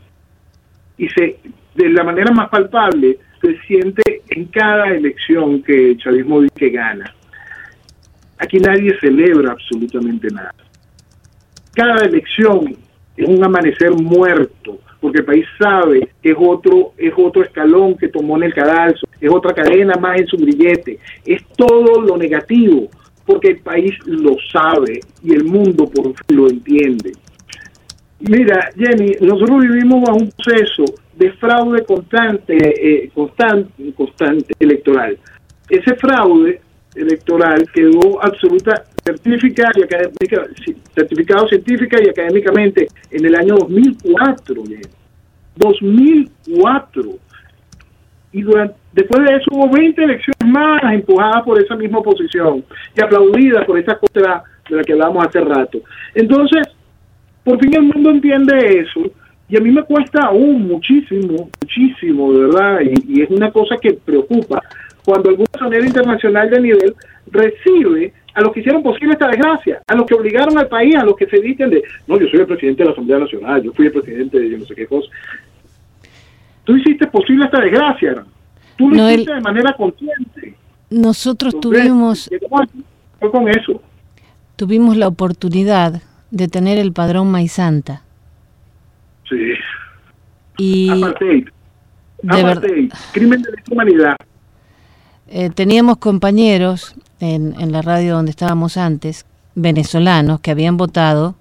y 0.99 1.09
se 1.09 1.39
de 1.75 1.89
la 1.89 2.03
manera 2.03 2.33
más 2.33 2.49
palpable 2.49 3.19
se 3.41 3.59
siente 3.61 4.23
en 4.29 4.47
cada 4.47 4.89
elección 4.89 5.63
que 5.63 5.93
el 5.93 5.99
chavismo 5.99 6.41
dice 6.41 6.55
que 6.57 6.71
gana. 6.71 7.15
Aquí 8.39 8.59
nadie 8.59 8.99
celebra 9.01 9.53
absolutamente 9.53 10.29
nada. 10.29 10.55
Cada 11.75 12.05
elección 12.05 12.77
es 13.17 13.29
un 13.29 13.43
amanecer 13.43 13.93
muerto, 13.93 14.79
porque 15.01 15.21
el 15.21 15.25
país 15.25 15.47
sabe 15.59 16.11
que 16.23 16.31
es 16.31 16.37
otro, 16.39 16.93
es 16.99 17.13
otro 17.17 17.43
escalón 17.43 17.97
que 17.97 18.09
tomó 18.09 18.37
en 18.37 18.45
el 18.45 18.55
cadalso, 18.55 19.07
es 19.21 19.31
otra 19.31 19.55
cadena 19.55 19.95
más 19.95 20.21
en 20.21 20.27
su 20.27 20.37
grillete, 20.37 20.99
es 21.25 21.43
todo 21.57 22.01
lo 22.01 22.17
negativo, 22.17 22.89
porque 23.25 23.49
el 23.49 23.59
país 23.59 23.93
lo 24.07 24.37
sabe 24.53 25.01
y 25.23 25.33
el 25.33 25.45
mundo 25.45 25.87
por 25.87 26.05
fin 26.05 26.37
lo 26.37 26.49
entiende. 26.49 27.13
Mira, 28.21 28.71
Jenny, 28.77 29.13
nosotros 29.21 29.63
vivimos 29.63 30.03
bajo 30.03 30.19
un 30.19 30.31
proceso 30.31 30.85
de 31.15 31.33
fraude 31.33 31.85
constante, 31.85 32.57
eh, 32.57 33.11
constante, 33.15 33.93
constante 33.95 34.53
electoral. 34.59 35.19
Ese 35.69 35.95
fraude 35.95 36.61
electoral 36.95 37.67
quedó 37.73 38.23
absoluta 38.23 38.85
certificada 39.05 39.73
y 39.77 39.83
académica, 39.83 40.47
certificado 40.95 41.49
científica 41.49 41.99
y 42.03 42.09
académicamente 42.09 42.89
en 43.11 43.25
el 43.25 43.35
año 43.35 43.57
2004. 43.57 44.63
2004. 45.57 47.03
Y 48.33 48.43
después 48.93 49.29
de 49.29 49.37
eso 49.37 49.51
hubo 49.51 49.69
20 49.71 50.03
elecciones 50.03 50.47
más 50.47 50.83
empujadas 50.93 51.43
por 51.45 51.61
esa 51.61 51.75
misma 51.75 51.99
oposición 51.99 52.65
y 52.97 53.03
aplaudidas 53.03 53.65
por 53.65 53.79
esa 53.79 53.97
cosa 53.97 54.45
de 54.69 54.77
la 54.77 54.85
que 54.85 54.93
hablábamos 54.93 55.27
hace 55.27 55.41
rato. 55.41 55.81
Entonces, 56.15 56.69
por 57.43 57.59
fin 57.61 57.75
el 57.75 57.83
mundo 57.83 58.11
entiende 58.11 58.81
eso 58.81 59.11
y 59.49 59.57
a 59.57 59.61
mí 59.61 59.73
me 59.73 59.83
cuesta 59.83 60.27
aún 60.27 60.69
muchísimo, 60.69 61.51
muchísimo, 61.61 62.33
de 62.33 62.39
verdad, 62.47 62.79
y, 62.83 63.23
es 63.23 63.31
una 63.31 63.51
cosa 63.51 63.77
que 63.83 63.95
preocupa 63.95 64.63
cuando 65.11 65.31
algún 65.31 65.47
sonero 65.59 65.85
internacional 65.85 66.49
de 66.49 66.61
nivel 66.61 66.95
recibe 67.33 68.13
a 68.33 68.43
los 68.43 68.53
que 68.53 68.61
hicieron 68.61 68.81
posible 68.81 69.15
esta 69.15 69.27
desgracia, 69.27 69.83
a 69.85 69.95
los 69.97 70.07
que 70.07 70.15
obligaron 70.15 70.57
al 70.57 70.69
país, 70.69 70.95
a 70.95 71.03
los 71.03 71.17
que 71.17 71.27
se 71.27 71.41
dicen 71.41 71.69
de, 71.69 71.83
no, 72.07 72.17
yo 72.17 72.29
soy 72.29 72.39
el 72.39 72.47
presidente 72.47 72.85
de 72.85 72.87
la 72.87 72.93
Asamblea 72.93 73.19
Nacional, 73.19 73.61
yo 73.61 73.73
fui 73.73 73.87
el 73.87 73.93
presidente 73.93 74.39
de 74.39 74.51
yo 74.51 74.59
no 74.59 74.65
sé 74.67 74.75
qué 74.77 74.87
cosa. 74.87 75.09
Tú 76.63 76.77
hiciste 76.77 77.09
posible 77.09 77.47
esta 77.47 77.59
desgracia, 77.59 78.25
tú 78.79 78.89
lo 78.89 79.11
hiciste 79.11 79.35
de 79.35 79.41
manera 79.41 79.73
consciente. 79.73 80.55
Nosotros 80.91 81.59
tuvimos... 81.59 82.31
Fue 83.19 83.31
con 83.33 83.49
eso. 83.49 83.83
Tuvimos 84.55 84.97
la 84.97 85.09
oportunidad 85.09 86.03
de 86.31 86.47
tener 86.47 86.79
el 86.79 86.93
padrón 86.93 87.33
Maizanta. 87.33 88.05
Sí. 89.29 89.55
Y 90.57 90.89
Apartheid. 90.89 91.49
Apartheid. 92.29 92.93
Crimen 93.13 93.43
de 93.43 93.51
humanidad. 93.73 94.15
Eh, 95.31 95.51
teníamos 95.51 95.99
compañeros 95.99 96.95
en, 97.21 97.55
en 97.61 97.73
la 97.73 97.83
radio 97.83 98.15
donde 98.15 98.33
estábamos 98.33 98.77
antes, 98.77 99.25
venezolanos, 99.55 100.41
que 100.41 100.51
habían 100.51 100.77
votado 100.77 101.37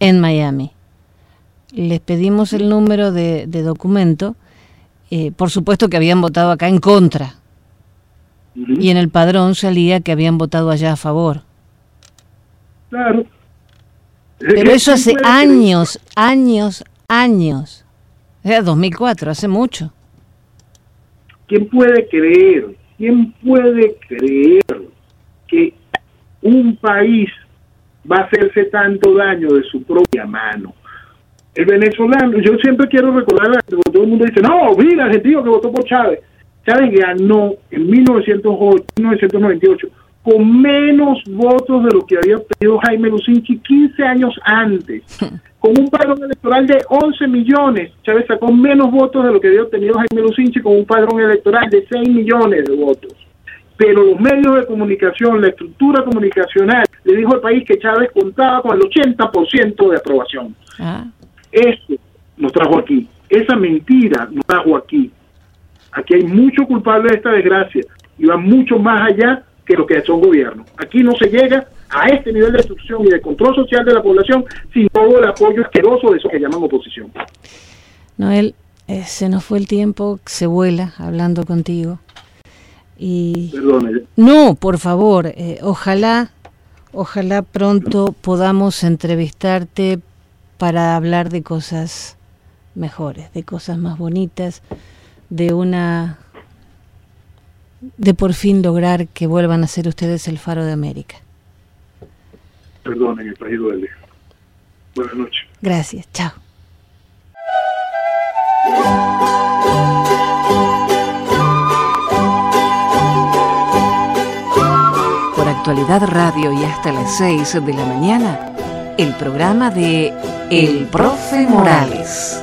en 0.00 0.20
Miami. 0.20 0.72
Les 1.72 1.98
pedimos 2.00 2.52
el 2.52 2.68
número 2.68 3.10
de, 3.10 3.46
documento, 3.46 4.36
eh, 5.10 5.32
por 5.32 5.50
supuesto 5.50 5.88
que 5.88 5.96
habían 5.96 6.20
votado 6.20 6.52
acá 6.52 6.68
en 6.68 6.78
contra. 6.78 7.36
Y 8.54 8.90
en 8.90 8.96
el 8.96 9.08
padrón 9.08 9.56
salía 9.56 10.00
que 10.00 10.12
habían 10.12 10.38
votado 10.38 10.70
allá 10.70 10.92
a 10.92 10.96
favor. 10.96 11.42
Claro. 12.90 13.24
Pero 14.38 14.70
eso 14.70 14.92
hace 14.92 15.16
años, 15.24 15.98
años, 16.14 16.84
años. 17.08 17.84
Era 18.44 18.62
2004, 18.62 19.30
hace 19.32 19.48
mucho. 19.48 19.92
¿Quién 21.46 21.68
puede 21.68 22.08
creer? 22.08 22.66
¿Quién 22.96 23.32
puede 23.44 23.96
creer 24.08 24.62
que 25.46 25.74
un 26.42 26.76
país 26.76 27.28
va 28.10 28.18
a 28.18 28.24
hacerse 28.24 28.64
tanto 28.66 29.14
daño 29.14 29.48
de 29.48 29.62
su 29.64 29.82
propia 29.82 30.26
mano? 30.26 30.74
El 31.54 31.66
venezolano, 31.66 32.38
yo 32.38 32.56
siempre 32.58 32.88
quiero 32.88 33.12
recordar, 33.12 33.62
todo 33.64 34.02
el 34.02 34.08
mundo 34.08 34.24
dice, 34.24 34.40
no, 34.40 34.74
mira, 34.76 35.04
argentino 35.04 35.42
que 35.42 35.50
votó 35.50 35.70
por 35.70 35.84
Chávez. 35.84 36.20
Chávez 36.66 36.90
ganó 36.98 37.54
en 37.70 37.90
1908, 37.90 38.84
1998 38.96 39.88
con 40.24 40.62
menos 40.62 41.22
votos 41.26 41.84
de 41.84 41.90
lo 41.90 42.06
que 42.06 42.16
había 42.16 42.38
obtenido 42.38 42.78
Jaime 42.78 43.10
Lucinchi 43.10 43.58
15 43.58 44.02
años 44.02 44.34
antes. 44.42 45.02
Con 45.60 45.78
un 45.78 45.88
padrón 45.88 46.22
electoral 46.22 46.66
de 46.66 46.82
11 46.88 47.26
millones, 47.26 47.92
Chávez 48.02 48.26
sacó 48.26 48.52
menos 48.52 48.90
votos 48.90 49.24
de 49.24 49.32
lo 49.32 49.40
que 49.40 49.48
había 49.48 49.62
obtenido 49.62 49.94
Jaime 49.94 50.28
Lucinchi 50.28 50.60
con 50.60 50.76
un 50.76 50.84
padrón 50.84 51.22
electoral 51.22 51.70
de 51.70 51.86
6 51.88 52.06
millones 52.10 52.66
de 52.66 52.76
votos. 52.76 53.12
Pero 53.78 54.04
los 54.04 54.20
medios 54.20 54.56
de 54.56 54.66
comunicación, 54.66 55.40
la 55.40 55.48
estructura 55.48 56.04
comunicacional, 56.04 56.84
le 57.04 57.16
dijo 57.16 57.32
al 57.32 57.40
país 57.40 57.64
que 57.66 57.78
Chávez 57.78 58.10
contaba 58.12 58.60
con 58.60 58.76
el 58.76 58.82
80% 58.82 59.90
de 59.90 59.96
aprobación. 59.96 60.54
Ah. 60.78 61.06
Esto 61.50 61.94
nos 62.36 62.52
trajo 62.52 62.78
aquí. 62.78 63.08
Esa 63.30 63.56
mentira 63.56 64.28
nos 64.30 64.44
trajo 64.44 64.76
aquí. 64.76 65.10
Aquí 65.92 66.12
hay 66.12 66.24
mucho 66.24 66.66
culpable 66.66 67.08
de 67.08 67.16
esta 67.16 67.30
desgracia 67.30 67.82
y 68.18 68.26
va 68.26 68.36
mucho 68.36 68.78
más 68.78 69.12
allá 69.12 69.42
que 69.64 69.74
lo 69.74 69.86
que 69.86 70.00
son 70.02 70.20
gobiernos. 70.20 70.66
Aquí 70.76 71.02
no 71.02 71.14
se 71.16 71.26
llega 71.26 71.66
a 71.90 72.08
este 72.08 72.32
nivel 72.32 72.52
de 72.52 72.58
destrucción 72.58 73.06
y 73.06 73.10
de 73.10 73.20
control 73.20 73.54
social 73.54 73.84
de 73.84 73.94
la 73.94 74.02
población 74.02 74.44
sin 74.72 74.88
todo 74.88 75.18
el 75.18 75.28
apoyo 75.28 75.62
asqueroso 75.62 76.10
de 76.10 76.18
eso 76.18 76.28
que 76.28 76.38
llaman 76.38 76.62
oposición. 76.62 77.12
Noel, 78.16 78.54
eh, 78.86 79.04
se 79.04 79.28
nos 79.28 79.44
fue 79.44 79.58
el 79.58 79.66
tiempo, 79.66 80.18
se 80.26 80.46
vuela 80.46 80.92
hablando 80.98 81.44
contigo. 81.44 82.00
Y 82.98 83.52
no, 84.16 84.54
por 84.54 84.78
favor, 84.78 85.26
eh, 85.26 85.58
ojalá, 85.62 86.30
ojalá 86.92 87.42
pronto 87.42 88.14
podamos 88.20 88.84
entrevistarte 88.84 89.98
para 90.58 90.94
hablar 90.94 91.28
de 91.28 91.42
cosas 91.42 92.16
mejores, 92.74 93.32
de 93.32 93.42
cosas 93.42 93.78
más 93.78 93.98
bonitas, 93.98 94.62
de 95.28 95.52
una 95.54 96.18
de 97.96 98.14
por 98.14 98.34
fin 98.34 98.62
lograr 98.62 99.08
que 99.08 99.26
vuelvan 99.26 99.64
a 99.64 99.66
ser 99.66 99.88
ustedes 99.88 100.28
el 100.28 100.38
faro 100.38 100.64
de 100.64 100.72
América? 100.72 101.16
Perdón, 102.82 103.20
en 103.20 103.28
el 103.28 103.34
país 103.36 103.58
duele. 103.58 103.88
Buenas 104.94 105.14
noches. 105.14 105.46
Gracias, 105.60 106.06
chao. 106.12 106.32
Por 115.34 115.48
actualidad 115.48 116.06
radio 116.06 116.52
y 116.52 116.64
hasta 116.64 116.92
las 116.92 117.16
6 117.18 117.64
de 117.64 117.72
la 117.74 117.84
mañana, 117.86 118.94
el 118.98 119.14
programa 119.16 119.70
de 119.70 120.12
El 120.50 120.86
Profe 120.86 121.46
Morales. 121.46 122.42